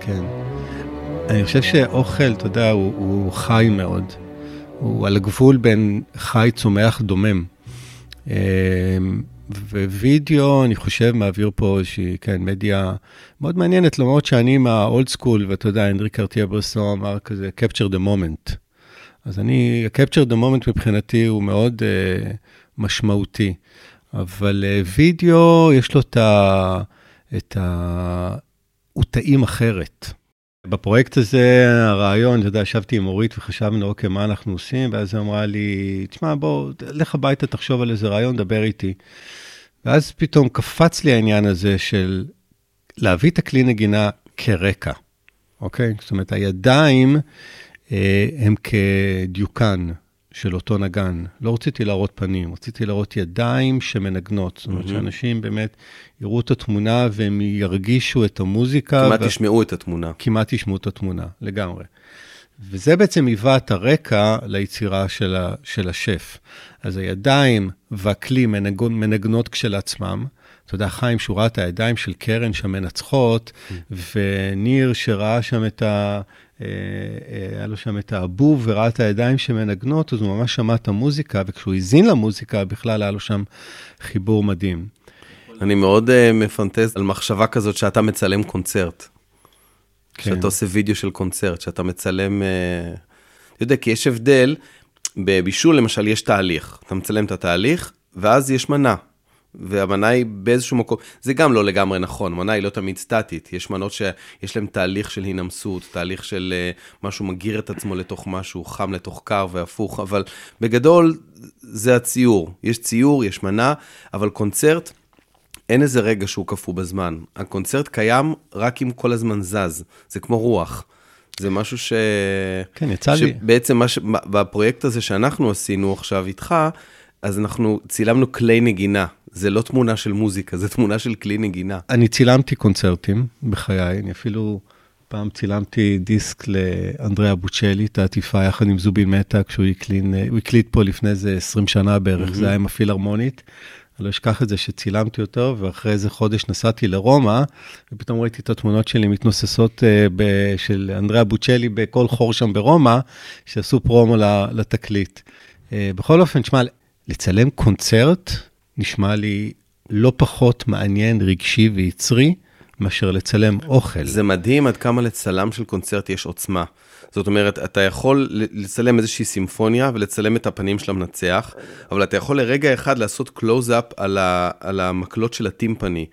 כן. 0.00 0.22
אני 1.28 1.44
חושב 1.44 1.62
שאוכל, 1.62 2.32
אתה 2.32 2.46
יודע, 2.46 2.70
הוא, 2.70 2.94
הוא 2.96 3.32
חי 3.32 3.68
מאוד. 3.70 4.04
הוא 4.78 5.06
על 5.06 5.16
הגבול 5.16 5.56
בין 5.56 6.02
חי, 6.16 6.50
צומח, 6.54 7.00
דומם. 7.00 7.44
אמ, 8.26 8.34
ווידאו, 9.72 10.64
אני 10.64 10.76
חושב, 10.76 11.12
מעביר 11.12 11.50
פה 11.54 11.78
איזושהי, 11.78 12.16
כן, 12.20 12.42
מדיה 12.42 12.92
מאוד 13.40 13.58
מעניינת, 13.58 13.98
למרות 13.98 14.26
שאני 14.26 14.58
מהאולד 14.58 15.08
סקול, 15.08 15.46
ואתה 15.48 15.68
יודע, 15.68 15.86
הנדרי 15.86 16.10
קרטיה 16.10 16.46
ברסו 16.46 16.92
אמר 16.92 17.18
כזה, 17.18 17.50
capture 17.60 17.92
the 17.92 17.98
moment. 17.98 18.54
אז 19.24 19.38
אני, 19.38 19.88
capture 19.96 20.26
the 20.30 20.34
moment 20.34 20.70
מבחינתי 20.70 21.26
הוא 21.26 21.42
מאוד 21.42 21.82
uh, 21.82 22.36
משמעותי, 22.80 23.54
אבל 24.14 24.64
uh, 24.66 24.88
וידאו, 24.96 25.72
יש 25.72 25.94
לו 25.94 26.00
את 26.00 26.16
ה... 26.16 26.82
את 27.36 27.56
ה... 27.60 28.36
הוא 28.92 29.04
טעים 29.10 29.42
אחרת. 29.42 30.06
בפרויקט 30.66 31.16
הזה, 31.16 31.66
הרעיון, 31.88 32.40
אתה 32.40 32.48
יודע, 32.48 32.60
ישבתי 32.60 32.96
עם 32.96 33.06
אורית 33.06 33.38
וחשבנו, 33.38 33.86
אוקיי, 33.86 34.08
מה 34.08 34.24
אנחנו 34.24 34.52
עושים? 34.52 34.90
ואז 34.92 35.14
היא 35.14 35.20
אמרה 35.22 35.46
לי, 35.46 36.06
תשמע, 36.10 36.34
בוא, 36.34 36.72
לך 36.82 37.14
הביתה, 37.14 37.46
תחשוב 37.46 37.82
על 37.82 37.90
איזה 37.90 38.08
רעיון, 38.08 38.36
דבר 38.36 38.62
איתי. 38.62 38.94
ואז 39.84 40.12
פתאום 40.12 40.48
קפץ 40.48 41.04
לי 41.04 41.12
העניין 41.12 41.46
הזה 41.46 41.78
של 41.78 42.24
להביא 42.98 43.30
את 43.30 43.38
הכלי 43.38 43.62
נגינה 43.62 44.10
כרקע, 44.36 44.92
אוקיי? 45.60 45.94
זאת 46.00 46.10
אומרת, 46.10 46.32
הידיים 46.32 47.16
אה, 47.92 48.28
הם 48.38 48.54
כדיוקן 48.64 49.88
של 50.32 50.54
אותו 50.54 50.78
נגן. 50.78 51.24
לא 51.40 51.54
רציתי 51.54 51.84
להראות 51.84 52.12
פנים, 52.14 52.52
רציתי 52.52 52.86
להראות 52.86 53.16
ידיים 53.16 53.80
שמנגנות. 53.80 54.56
זאת 54.56 54.66
אומרת. 54.66 54.88
שאנשים 54.88 55.40
באמת 55.40 55.76
יראו 56.20 56.40
את 56.40 56.50
התמונה 56.50 57.08
והם 57.12 57.40
ירגישו 57.40 58.24
את 58.24 58.40
המוזיקה. 58.40 59.06
כמעט 59.06 59.22
ו- 59.22 59.26
תשמעו 59.26 59.62
את 59.62 59.72
התמונה. 59.72 60.12
כמעט 60.18 60.52
ישמעו 60.52 60.76
את 60.76 60.86
התמונה, 60.86 61.26
לגמרי. 61.40 61.84
וזה 62.70 62.96
בעצם 62.96 63.26
היווה 63.26 63.56
את 63.56 63.70
הרקע 63.70 64.36
ליצירה 64.46 65.08
של, 65.08 65.36
ה, 65.36 65.54
של 65.62 65.88
השף. 65.88 66.38
אז 66.82 66.96
הידיים 66.96 67.70
והכלי 67.90 68.46
מנגון, 68.46 68.94
מנגנות 68.94 69.48
כשלעצמם. 69.48 70.26
אתה 70.66 70.74
יודע, 70.74 70.88
חיים, 70.88 71.18
שהוא 71.18 71.36
ראה 71.36 71.46
את 71.46 71.58
הידיים 71.58 71.96
של 71.96 72.12
קרן 72.12 72.52
שם 72.52 72.72
מנצחות, 72.72 73.52
וניר 74.14 74.92
שראה 74.92 75.42
שם 75.42 75.64
את 75.64 75.82
ה... 75.82 76.20
אה, 76.60 76.66
אה, 76.66 77.56
היה 77.58 77.66
לו 77.66 77.76
שם 77.76 77.98
את 77.98 78.12
הבוב 78.12 78.62
וראה 78.64 78.88
את 78.88 79.00
הידיים 79.00 79.38
שמנגנות, 79.38 80.12
אז 80.12 80.20
הוא 80.20 80.36
ממש 80.36 80.54
שמע 80.54 80.74
את 80.74 80.88
המוזיקה, 80.88 81.42
וכשהוא 81.46 81.74
האזין 81.74 82.06
למוזיקה, 82.06 82.64
בכלל 82.64 83.02
היה 83.02 83.10
לו 83.10 83.20
שם 83.20 83.42
חיבור 84.00 84.44
מדהים. 84.44 84.86
אני 85.60 85.74
מאוד 85.74 86.10
uh, 86.10 86.12
מפנטז 86.34 86.96
על 86.96 87.02
מחשבה 87.02 87.46
כזאת 87.46 87.76
שאתה 87.76 88.02
מצלם 88.02 88.42
קונצרט. 88.42 89.08
כן. 90.14 90.30
שאתה 90.34 90.46
עושה 90.46 90.66
וידאו 90.68 90.94
של 90.94 91.10
קונצרט, 91.10 91.60
שאתה 91.60 91.82
מצלם... 91.82 92.42
אה, 92.42 92.94
אתה 93.54 93.62
יודע, 93.62 93.76
כי 93.76 93.90
יש 93.90 94.06
הבדל, 94.06 94.56
בבישול 95.16 95.76
למשל 95.76 96.08
יש 96.08 96.22
תהליך. 96.22 96.78
אתה 96.86 96.94
מצלם 96.94 97.24
את 97.24 97.32
התהליך, 97.32 97.92
ואז 98.16 98.50
יש 98.50 98.68
מנה. 98.68 98.94
והמנה 99.54 100.06
היא 100.06 100.26
באיזשהו 100.28 100.76
מקום, 100.76 100.98
זה 101.22 101.32
גם 101.32 101.52
לא 101.52 101.64
לגמרי 101.64 101.98
נכון, 101.98 102.34
מנה 102.34 102.52
היא 102.52 102.62
לא 102.62 102.70
תמיד 102.70 102.98
סטטית, 102.98 103.52
יש 103.52 103.70
מנות 103.70 103.92
שיש 103.92 104.56
להן 104.56 104.66
תהליך 104.66 105.10
של 105.10 105.24
הינמסות, 105.24 105.82
תהליך 105.90 106.24
של 106.24 106.54
uh, 106.76 107.06
משהו 107.06 107.24
מגיר 107.24 107.58
את 107.58 107.70
עצמו 107.70 107.94
לתוך 107.94 108.26
משהו, 108.26 108.64
חם 108.64 108.92
לתוך 108.92 109.22
קר 109.24 109.46
והפוך, 109.52 110.00
אבל 110.00 110.24
בגדול 110.60 111.18
זה 111.60 111.96
הציור, 111.96 112.54
יש 112.62 112.78
ציור, 112.78 113.24
יש 113.24 113.42
מנה, 113.42 113.74
אבל 114.14 114.30
קונצרט, 114.30 114.92
אין 115.68 115.82
איזה 115.82 116.00
רגע 116.00 116.26
שהוא 116.26 116.46
קפוא 116.46 116.74
בזמן. 116.74 117.18
הקונצרט 117.36 117.88
קיים 117.88 118.34
רק 118.54 118.82
אם 118.82 118.90
כל 118.90 119.12
הזמן 119.12 119.42
זז, 119.42 119.84
זה 120.08 120.20
כמו 120.20 120.38
רוח. 120.38 120.84
זה 121.40 121.50
משהו 121.50 121.78
ש... 121.78 121.92
כן, 122.74 122.90
יצא 122.90 123.12
לי. 123.12 123.18
שבעצם 123.18 123.76
מה 123.76 123.88
ש... 123.88 123.98
בפרויקט 124.02 124.84
הזה 124.84 125.00
שאנחנו 125.00 125.50
עשינו 125.50 125.92
עכשיו 125.92 126.26
איתך, 126.26 126.54
אז 127.22 127.38
אנחנו 127.38 127.80
צילמנו 127.88 128.32
כלי 128.32 128.60
נגינה. 128.60 129.06
זה 129.32 129.50
לא 129.50 129.62
תמונה 129.62 129.96
של 129.96 130.12
מוזיקה, 130.12 130.56
זה 130.56 130.68
תמונה 130.68 130.98
של 130.98 131.14
כלי 131.14 131.38
נגינה. 131.38 131.78
אני 131.90 132.08
צילמתי 132.08 132.56
קונצרטים 132.56 133.26
בחיי, 133.42 133.98
אני 133.98 134.10
אפילו 134.10 134.60
פעם 135.08 135.30
צילמתי 135.30 135.98
דיסק 135.98 136.44
לאנדריאה 136.48 137.34
בוצ'לי, 137.34 137.86
את 137.86 137.98
העטיפה 137.98 138.44
יחד 138.44 138.66
עם 138.66 138.78
זובין 138.78 139.10
מטה, 139.10 139.42
כשהוא 139.42 139.64
הקלין, 139.66 140.14
הוא 140.28 140.38
הקליט 140.38 140.66
פה 140.70 140.82
לפני 140.84 141.10
איזה 141.10 141.36
20 141.36 141.66
שנה 141.66 141.98
בערך, 141.98 142.34
זה 142.34 142.46
היה 142.46 142.54
עם 142.54 142.66
הפילהרמונית. 142.66 143.42
אני 143.98 144.04
לא 144.04 144.10
אשכח 144.10 144.42
את 144.42 144.48
זה 144.48 144.56
שצילמתי 144.56 145.20
אותו, 145.20 145.56
ואחרי 145.58 145.92
איזה 145.92 146.10
חודש 146.10 146.44
נסעתי 146.48 146.88
לרומא, 146.88 147.42
ופתאום 147.92 148.20
ראיתי 148.20 148.42
את 148.42 148.50
התמונות 148.50 148.88
שלי 148.88 149.06
מתנוססות 149.06 149.82
uh, 149.82 150.12
ב- 150.16 150.54
של 150.56 150.90
אנדריאה 150.98 151.24
בוצ'לי 151.24 151.68
בכל 151.68 152.08
חור 152.08 152.32
שם 152.32 152.52
ברומא, 152.52 152.98
שעשו 153.46 153.80
פרומו 153.80 154.16
לתקליט. 154.52 155.20
Uh, 155.70 155.72
בכל 155.94 156.20
אופן, 156.20 156.44
שמע, 156.44 156.62
לצלם 157.10 157.50
קונצרט 157.50 158.30
נשמע 158.76 159.16
לי 159.16 159.52
לא 159.90 160.12
פחות 160.16 160.68
מעניין, 160.68 161.20
רגשי 161.20 161.70
ויצרי, 161.74 162.34
מאשר 162.80 163.10
לצלם 163.10 163.58
אוכל. 163.68 164.04
זה 164.04 164.22
מדהים 164.22 164.66
עד 164.66 164.76
כמה 164.76 165.02
לצלם 165.02 165.52
של 165.52 165.64
קונצרט 165.64 166.10
יש 166.10 166.26
עוצמה. 166.26 166.64
זאת 167.12 167.26
אומרת, 167.26 167.58
אתה 167.58 167.80
יכול 167.80 168.28
לצלם 168.32 168.98
איזושהי 168.98 169.24
סימפוניה 169.24 169.90
ולצלם 169.94 170.36
את 170.36 170.46
הפנים 170.46 170.78
של 170.78 170.90
המנצח, 170.90 171.54
אבל 171.90 172.02
אתה 172.02 172.16
יכול 172.16 172.36
לרגע 172.40 172.74
אחד 172.74 172.98
לעשות 172.98 173.30
קלוז-אפ 173.30 173.84
על, 173.96 174.18
על 174.60 174.80
המקלות 174.80 175.34
של 175.34 175.46
הטימפני. 175.46 176.06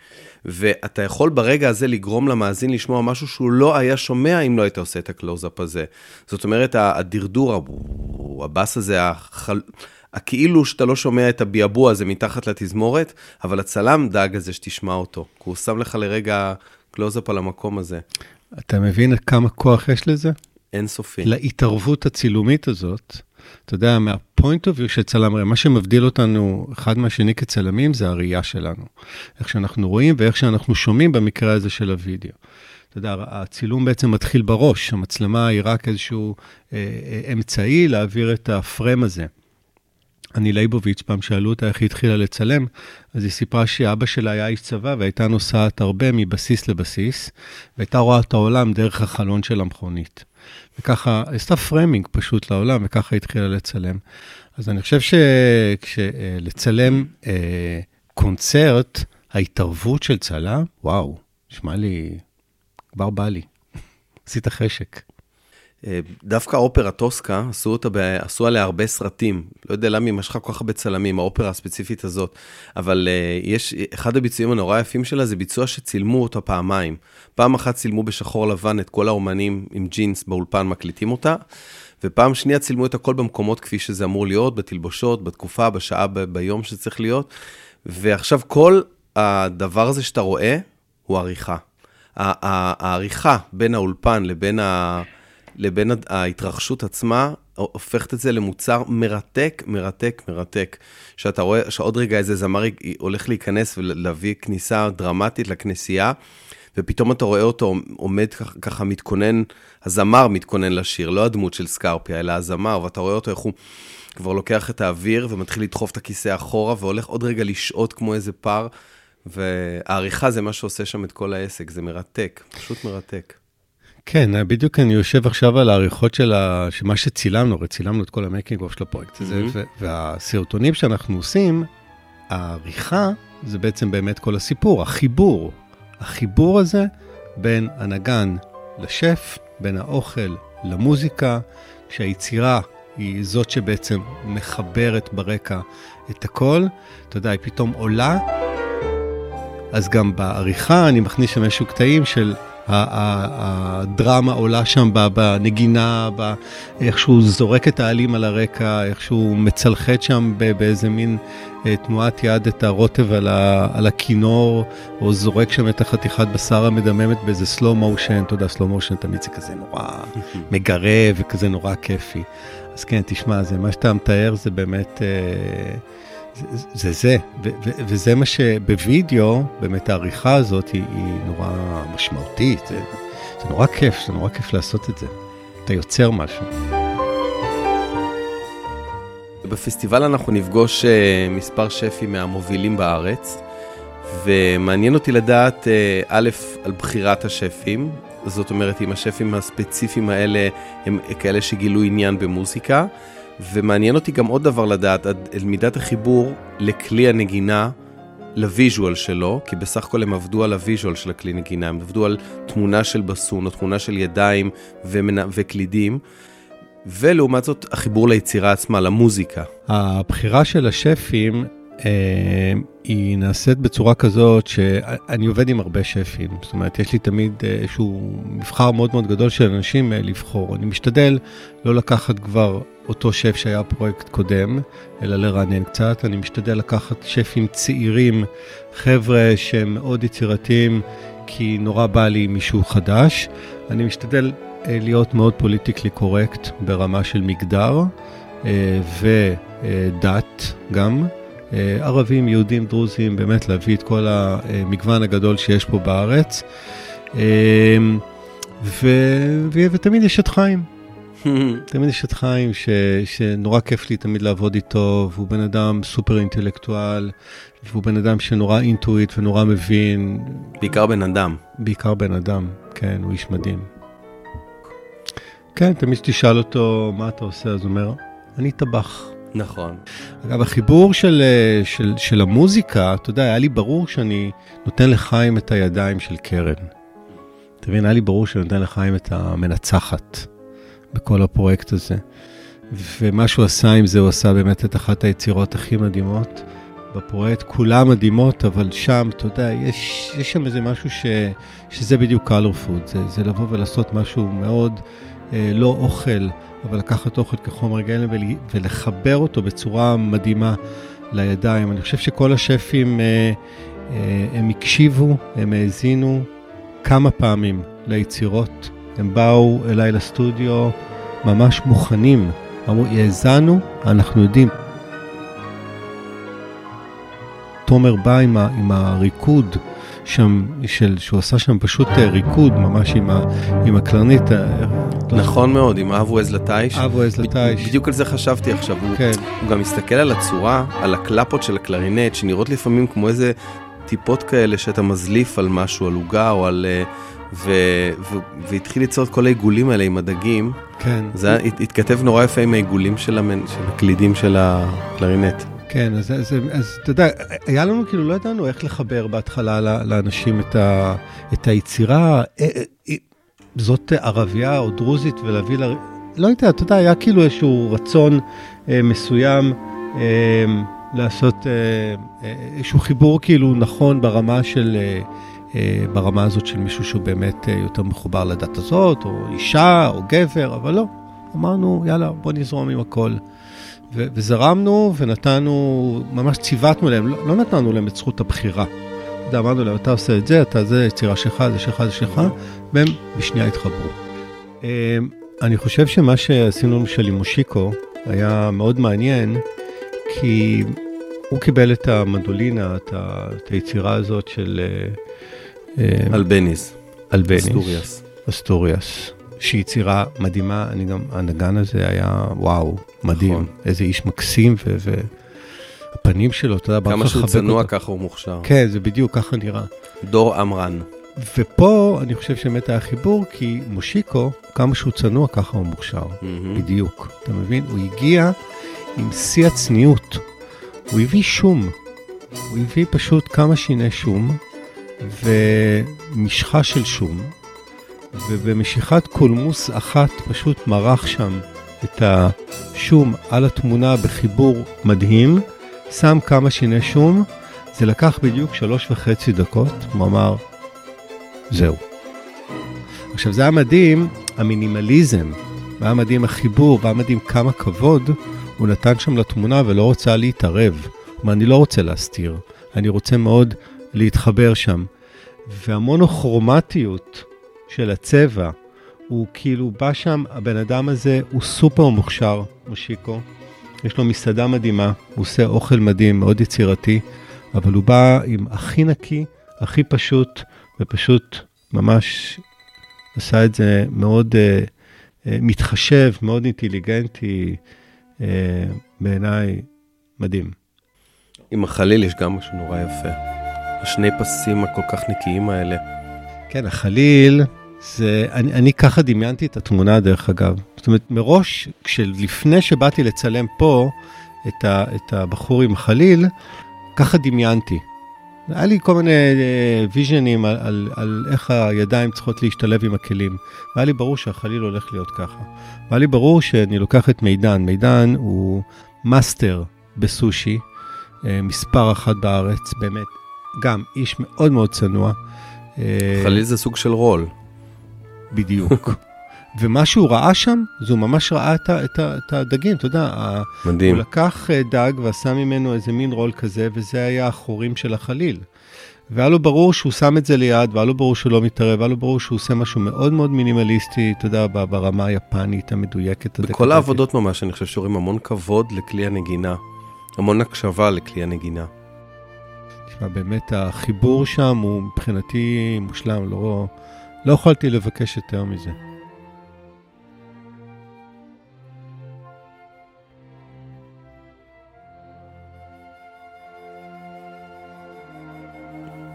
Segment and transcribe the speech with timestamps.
[0.45, 4.77] ואתה יכול ברגע הזה לגרום למאזין לשמוע משהו שהוא לא היה שומע אם לא היית
[4.77, 5.85] עושה את הקלוז-אפ הזה.
[6.27, 7.65] זאת אומרת, הדרדור,
[8.43, 9.61] הבאס הזה, החל...
[10.13, 15.25] הכאילו שאתה לא שומע את הבעבוע הזה מתחת לתזמורת, אבל הצלם דאג לזה שתשמע אותו,
[15.35, 16.53] כי הוא שם לך לרגע
[16.91, 17.99] קלוז-אפ על המקום הזה.
[18.59, 20.31] אתה מבין כמה כוח יש לזה?
[20.73, 21.25] אינסופי.
[21.25, 23.17] להתערבות הצילומית הזאת,
[23.65, 28.07] אתה יודע, מה point of view של צלם, מה שמבדיל אותנו אחד מהשני כצלמים זה
[28.07, 28.85] הראייה שלנו.
[29.39, 32.31] איך שאנחנו רואים ואיך שאנחנו שומעים במקרה הזה של הוידאו.
[32.89, 36.35] אתה יודע, הצילום בעצם מתחיל בראש, המצלמה היא רק איזשהו
[36.73, 39.25] אה, אה, אמצעי להעביר את הפריים הזה.
[40.37, 42.65] אני ליבוביץ', פעם שאלו אותה איך היא התחילה לצלם,
[43.13, 47.31] אז היא סיפרה שאבא שלה היה איש צבא והייתה נוסעת הרבה מבסיס לבסיס,
[47.77, 50.25] והייתה רואה את העולם דרך החלון של המכונית.
[50.79, 53.97] וככה, עשתה framing פשוט לעולם, וככה היא התחילה לצלם.
[54.57, 54.99] אז אני חושב
[55.79, 57.79] שכשלצלם אה,
[58.13, 61.17] קונצרט, ההתערבות של צלם, וואו,
[61.51, 62.17] נשמע לי,
[62.91, 63.41] כבר בא לי.
[64.27, 65.01] עשית חשק.
[65.85, 67.97] אה, דווקא האופרה טוסקה, עשו, אותה ב...
[67.97, 69.43] עשו עליה הרבה סרטים.
[69.69, 72.35] לא יודע למה היא משכה כל כך הרבה צלמים, האופרה הספציפית הזאת.
[72.75, 76.95] אבל uh, יש, אחד הביצועים הנורא יפים שלה זה ביצוע שצילמו אותה פעמיים.
[77.35, 81.35] פעם אחת צילמו בשחור לבן את כל האומנים עם ג'ינס באולפן מקליטים אותה,
[82.03, 86.19] ופעם שנייה צילמו את הכל במקומות כפי שזה אמור להיות, בתלבושות, בתקופה, בשעה, ב...
[86.19, 87.33] ביום שצריך להיות.
[87.85, 88.81] ועכשיו כל
[89.15, 90.57] הדבר הזה שאתה רואה
[91.03, 91.57] הוא עריכה.
[92.15, 95.01] העריכה בין האולפן לבין ה...
[95.57, 100.77] לבין ההתרחשות עצמה, הופכת את זה למוצר מרתק, מרתק, מרתק.
[101.17, 102.63] שאתה רואה שעוד רגע איזה זמר
[102.99, 106.11] הולך להיכנס ולהביא כניסה דרמטית לכנסייה,
[106.77, 108.27] ופתאום אתה רואה אותו עומד
[108.61, 109.43] ככה, מתכונן,
[109.83, 113.53] הזמר מתכונן לשיר, לא הדמות של סקרפיה, אלא הזמר, ואתה רואה אותו איך הוא
[114.15, 118.31] כבר לוקח את האוויר ומתחיל לדחוף את הכיסא אחורה, והולך עוד רגע לשעוט כמו איזה
[118.31, 118.67] פר,
[119.25, 123.33] והעריכה זה מה שעושה שם את כל העסק, זה מרתק, פשוט מרתק.
[124.09, 126.33] כן, בדיוק אני יושב עכשיו על העריכות של.
[126.83, 129.81] מה שצילמנו, הרי צילמנו את כל ה making of של הפרויקט הזה, mm-hmm.
[129.81, 131.63] והסרטונים שאנחנו עושים,
[132.29, 133.09] העריכה
[133.43, 135.51] זה בעצם באמת כל הסיפור, החיבור.
[135.99, 136.85] החיבור הזה
[137.37, 138.35] בין הנגן
[138.79, 141.39] לשף, בין האוכל למוזיקה,
[141.89, 142.61] כשהיצירה
[142.97, 145.59] היא זאת שבעצם מחברת ברקע
[146.09, 146.65] את הכל,
[147.09, 148.17] אתה יודע, היא פתאום עולה.
[149.71, 152.35] אז גם בעריכה אני מכניס שם איזשהו קטעים של
[152.67, 156.09] הדרמה עולה שם בנגינה,
[156.81, 161.17] איך שהוא זורק את העלים על הרקע, איך שהוא מצלחת שם באיזה מין
[161.65, 163.13] אה, תנועת יד את הרוטב
[163.73, 164.65] על הכינור,
[165.01, 169.21] או זורק שם את החתיכת בשר המדממת באיזה slow motion, אתה יודע, slow motion תמיד
[169.21, 169.87] זה כזה נורא
[170.51, 172.23] מגרה וכזה נורא כיפי.
[172.73, 175.01] אז כן, תשמע, זה מה שאתה מתאר זה באמת...
[175.01, 175.77] אה,
[176.73, 177.17] זה זה,
[177.63, 181.49] וזה מה שבווידאו, באמת העריכה הזאת היא, היא נורא
[181.95, 182.79] משמעותית, זה,
[183.41, 185.07] זה נורא כיף, זה נורא כיף לעשות את זה.
[185.65, 186.45] אתה יוצר משהו.
[189.45, 190.87] בפסטיבל אנחנו נפגוש uh,
[191.31, 193.37] מספר שפים מהמובילים בארץ,
[194.25, 196.29] ומעניין אותי לדעת, uh, א',
[196.63, 197.91] על בחירת השפים,
[198.25, 200.49] זאת אומרת, אם השפים הספציפיים האלה
[200.85, 202.85] הם כאלה שגילו עניין במוזיקה.
[203.53, 207.69] ומעניין אותי גם עוד דבר לדעת, על מידת החיבור לכלי הנגינה,
[208.35, 211.81] ל visual שלו, כי בסך הכל הם עבדו על ה visual של הכלי נגינה, הם
[211.81, 214.49] עבדו על תמונה של בסון, או תמונה של ידיים
[214.85, 215.27] ומנ...
[215.31, 215.99] וקלידים.
[216.85, 219.43] ולעומת זאת, החיבור ליצירה עצמה, למוזיקה.
[219.67, 221.45] הבחירה של השפים
[221.85, 227.33] אה, היא נעשית בצורה כזאת שאני עובד עם הרבה שפים, זאת אומרת, יש לי תמיד
[227.43, 230.55] אה, איזשהו מבחר מאוד מאוד גדול של אנשים אה, לבחור.
[230.55, 231.19] אני משתדל
[231.65, 234.59] לא לקחת כבר אותו שף שהיה פרויקט קודם,
[235.01, 236.05] אלא לרענן קצת.
[236.05, 238.25] אני משתדל לקחת שפים צעירים,
[238.75, 240.81] חבר'ה שהם מאוד יצירתיים,
[241.27, 243.29] כי נורא בא לי מישהו חדש.
[243.69, 244.31] אני משתדל
[244.65, 247.83] להיות מאוד פוליטיקלי קורקט ברמה של מגדר
[249.01, 251.07] ודת גם.
[251.53, 256.43] אה, ערבים, יהודים, דרוזים, באמת להביא את כל המגוון הגדול שיש פה בארץ.
[257.15, 257.77] אה,
[258.63, 258.87] ו...
[259.53, 259.59] ו...
[259.71, 260.76] ותמיד יש את חיים.
[261.71, 262.69] תמיד יש את חיים, ש...
[263.05, 267.11] שנורא כיף לי תמיד לעבוד איתו, והוא בן אדם סופר אינטלקטואל,
[267.63, 270.19] והוא בן אדם שנורא אינטואיט ונורא מבין.
[270.61, 271.35] בעיקר בן אדם.
[271.59, 273.59] בעיקר בן אדם, כן, הוא איש מדהים.
[275.55, 277.93] כן, תמיד כשתשאל אותו מה אתה עושה, אז הוא אומר,
[278.37, 279.09] אני טבח.
[279.35, 279.77] נכון.
[280.25, 281.23] אגב, החיבור של,
[281.63, 284.31] של, של המוזיקה, אתה יודע, היה לי ברור שאני
[284.65, 286.53] נותן לחיים את הידיים של קרן.
[287.59, 290.36] אתה מבין, היה לי ברור שאני נותן לחיים את המנצחת
[290.93, 291.95] בכל הפרויקט הזה.
[293.01, 296.43] ומה שהוא עשה עם זה, הוא עשה באמת את אחת היצירות הכי מדהימות
[296.95, 297.43] בפרויקט.
[297.43, 301.05] כולן מדהימות, אבל שם, אתה יודע, יש, יש שם איזה משהו ש,
[301.69, 304.79] שזה בדיוק color food, זה, זה לבוא ולעשות משהו מאוד
[305.33, 306.27] אה, לא אוכל.
[306.69, 308.09] אבל לקחת אוכל כחומר גלם
[308.53, 310.55] ולחבר אותו בצורה מדהימה
[311.11, 311.71] לידיים.
[311.71, 313.31] אני חושב שכל השפים, אה,
[313.91, 316.23] אה, הם הקשיבו, הם האזינו
[316.83, 318.69] כמה פעמים ליצירות.
[318.97, 320.69] הם באו אליי לסטודיו
[321.25, 322.31] ממש מוכנים.
[322.69, 324.49] אמרו, האזנו, אנחנו יודעים.
[327.65, 329.57] תומר בא עם, ה, עם הריקוד
[330.05, 333.21] שם, של, שהוא עשה שם פשוט אה, ריקוד ממש עם, ה,
[333.65, 334.31] עם הקלרנית.
[334.31, 334.47] אה,
[335.11, 336.77] נכון מאוד, עם אבו עזלתיש.
[336.77, 337.67] אבו עזלתיש.
[337.67, 338.77] בדיוק על זה חשבתי עכשיו.
[338.97, 339.11] כן.
[339.15, 343.31] הוא, הוא גם מסתכל על הצורה, על הקלפות של הקלרינט, שנראות לפעמים כמו איזה
[343.85, 346.65] טיפות כאלה שאתה מזליף על משהו, על עוגה או על...
[346.69, 346.83] אה,
[347.33, 347.51] ו,
[347.99, 348.17] ו,
[348.49, 350.51] והתחיל ליצור את כל העיגולים האלה עם הדגים.
[350.79, 351.05] כן.
[351.13, 355.43] זה התכתב נורא יפה עם העיגולים של, המנ, של הקלידים של הקלרינט.
[355.69, 357.07] כן, אז, אז, אז אתה יודע,
[357.47, 360.95] היה לנו כאילו, לא ידענו איך לחבר בהתחלה לאנשים את, ה,
[361.33, 362.47] את היצירה, אה,
[362.89, 362.95] אה,
[363.55, 365.73] זאת ערבייה או דרוזית ולהביא ל...
[366.17, 368.19] לא יודע, אתה יודע, היה כאילו איזשהו רצון
[368.69, 369.53] אה, מסוים
[369.95, 370.45] אה,
[370.93, 371.51] לעשות אה,
[372.23, 374.77] אה, איזשהו חיבור כאילו נכון ברמה של...
[374.79, 375.01] אה, אה,
[375.93, 380.55] ברמה הזאת של מישהו שהוא באמת אה, יותר מחובר לדת הזאת, או אישה, או גבר,
[380.55, 380.85] אבל לא.
[381.35, 383.11] אמרנו, יאללה, בוא נזרום עם הכל.
[383.93, 388.65] ו- וזרמנו ונתנו, ממש ציוותנו להם, לא, לא נתנו להם את זכות הבחירה.
[389.33, 392.21] אמרנו להם, אתה עושה את זה, אתה זה, יצירה שלך, זה שלך, זה שלך,
[392.73, 393.89] והם בשנייה התחברו.
[394.63, 394.67] אמ,
[395.41, 397.71] אני חושב שמה שעשינו למשל עם מושיקו
[398.05, 399.37] היה מאוד מעניין,
[400.13, 400.63] כי
[401.29, 404.61] הוא קיבל את המנדולינה, את, ה- את היצירה הזאת של,
[406.13, 406.73] אלבניז.
[407.13, 407.47] אלבניז.
[407.47, 408.03] אסטוריאס.
[408.29, 409.11] אסטוריאס.
[409.39, 413.33] שהיא יצירה מדהימה, אני גם, הנגן הזה היה וואו, מדהים.
[413.33, 413.45] נכון.
[413.65, 414.55] איזה איש מקסים,
[415.95, 417.67] והפנים שלו, אתה יודע, כמה שהוא צנוע אותו.
[417.67, 418.39] ככה הוא מוכשר.
[418.43, 419.61] כן, זה בדיוק ככה נראה.
[420.03, 420.79] דור עמרן.
[421.37, 426.03] ופה אני חושב שבאמת היה חיבור, כי מושיקו, כמה שהוא צנוע, ככה הוא מוכשר.
[426.21, 426.55] מהמם.
[426.55, 427.11] בדיוק.
[427.23, 427.63] אתה מבין?
[427.69, 428.31] הוא הגיע
[428.97, 430.17] עם שיא הצניעות.
[430.91, 431.69] הוא הביא שום.
[432.49, 434.37] הוא הביא פשוט כמה שיני שום,
[435.01, 437.21] ומשחה של שום,
[438.29, 441.39] ובמשיכת קולמוס אחת פשוט מרח שם
[441.83, 445.39] את השום על התמונה בחיבור מדהים,
[445.91, 447.23] שם כמה שיני שום,
[447.77, 450.35] זה לקח בדיוק שלוש וחצי דקות, הוא אמר,
[451.51, 451.75] זהו.
[453.13, 454.07] עכשיו זה היה מדהים,
[454.37, 455.31] המינימליזם,
[455.79, 458.09] והיה מדהים החיבור, והיה מדהים כמה כבוד
[458.57, 460.87] הוא נתן שם לתמונה ולא רצה להתערב.
[461.21, 462.35] אומר, אני לא רוצה להסתיר,
[462.75, 463.53] אני רוצה מאוד
[463.93, 464.85] להתחבר שם.
[465.49, 467.23] והמונוכרומטיות
[467.69, 468.51] של הצבע,
[469.07, 473.19] הוא כאילו בא שם, הבן אדם הזה הוא סופר מוכשר, מושיקו.
[473.83, 476.99] יש לו מסעדה מדהימה, הוא עושה אוכל מדהים, מאוד יצירתי,
[477.53, 479.25] אבל הוא בא עם הכי נקי,
[479.59, 480.41] הכי פשוט,
[480.79, 481.37] ופשוט
[481.73, 482.39] ממש
[483.15, 487.55] עשה את זה מאוד uh, uh, מתחשב, מאוד אינטליגנטי,
[488.17, 488.23] uh,
[489.01, 489.61] בעיניי
[490.19, 490.51] מדהים.
[491.51, 493.46] עם החליל יש גם משהו נורא יפה.
[493.81, 495.75] השני פסים הכל כך נקיים האלה.
[496.49, 497.43] כן, החליל,
[497.81, 500.55] זה, אני, אני ככה דמיינתי את התמונה דרך אגב.
[500.77, 503.89] זאת אומרת, מראש, כשלפני שבאתי לצלם פה
[504.47, 506.25] את, ה, את הבחור עם החליל,
[506.95, 507.79] ככה דמיינתי.
[508.49, 513.37] היה לי כל מיני אה, ויז'נים על, על, על איך הידיים צריכות להשתלב עם הכלים.
[513.75, 515.39] והיה לי ברור שהחליל הולך להיות ככה.
[515.89, 517.61] והיה לי ברור שאני לוקח את מידן.
[517.61, 518.63] מידן הוא
[519.05, 519.63] מאסטר
[519.97, 520.57] בסושי,
[521.25, 523.07] אה, מספר אחת בארץ, באמת,
[523.63, 525.11] גם איש מאוד מאוד צנוע.
[525.79, 527.25] אה, חליל זה סוג של רול.
[528.33, 528.89] בדיוק.
[529.59, 533.11] ומה שהוא ראה שם, זה הוא ממש ראה את, את, את הדגים, אתה יודע,
[533.65, 533.95] מדהים.
[533.95, 538.39] הוא לקח אה, דג ועשה ממנו איזה מין רול כזה, וזה היה החורים של החליל.
[539.09, 541.87] והיה לו ברור שהוא שם את זה ליד, והיה לו ברור שהוא לא מתערב, והיה
[541.87, 546.39] לו ברור שהוא עושה משהו מאוד מאוד מינימליסטי, אתה יודע, ברמה היפנית המדויקת.
[546.39, 546.71] בכל.
[546.71, 549.55] העבודות ממש, אני חושב שרואים המון כבוד לכלי הנגינה.
[550.17, 551.65] המון הקשבה לכלי הנגינה.
[553.01, 556.65] באמת החיבור שם הוא מבחינתי מושלם, לא,
[557.25, 558.71] לא יכולתי לבקש יותר מזה.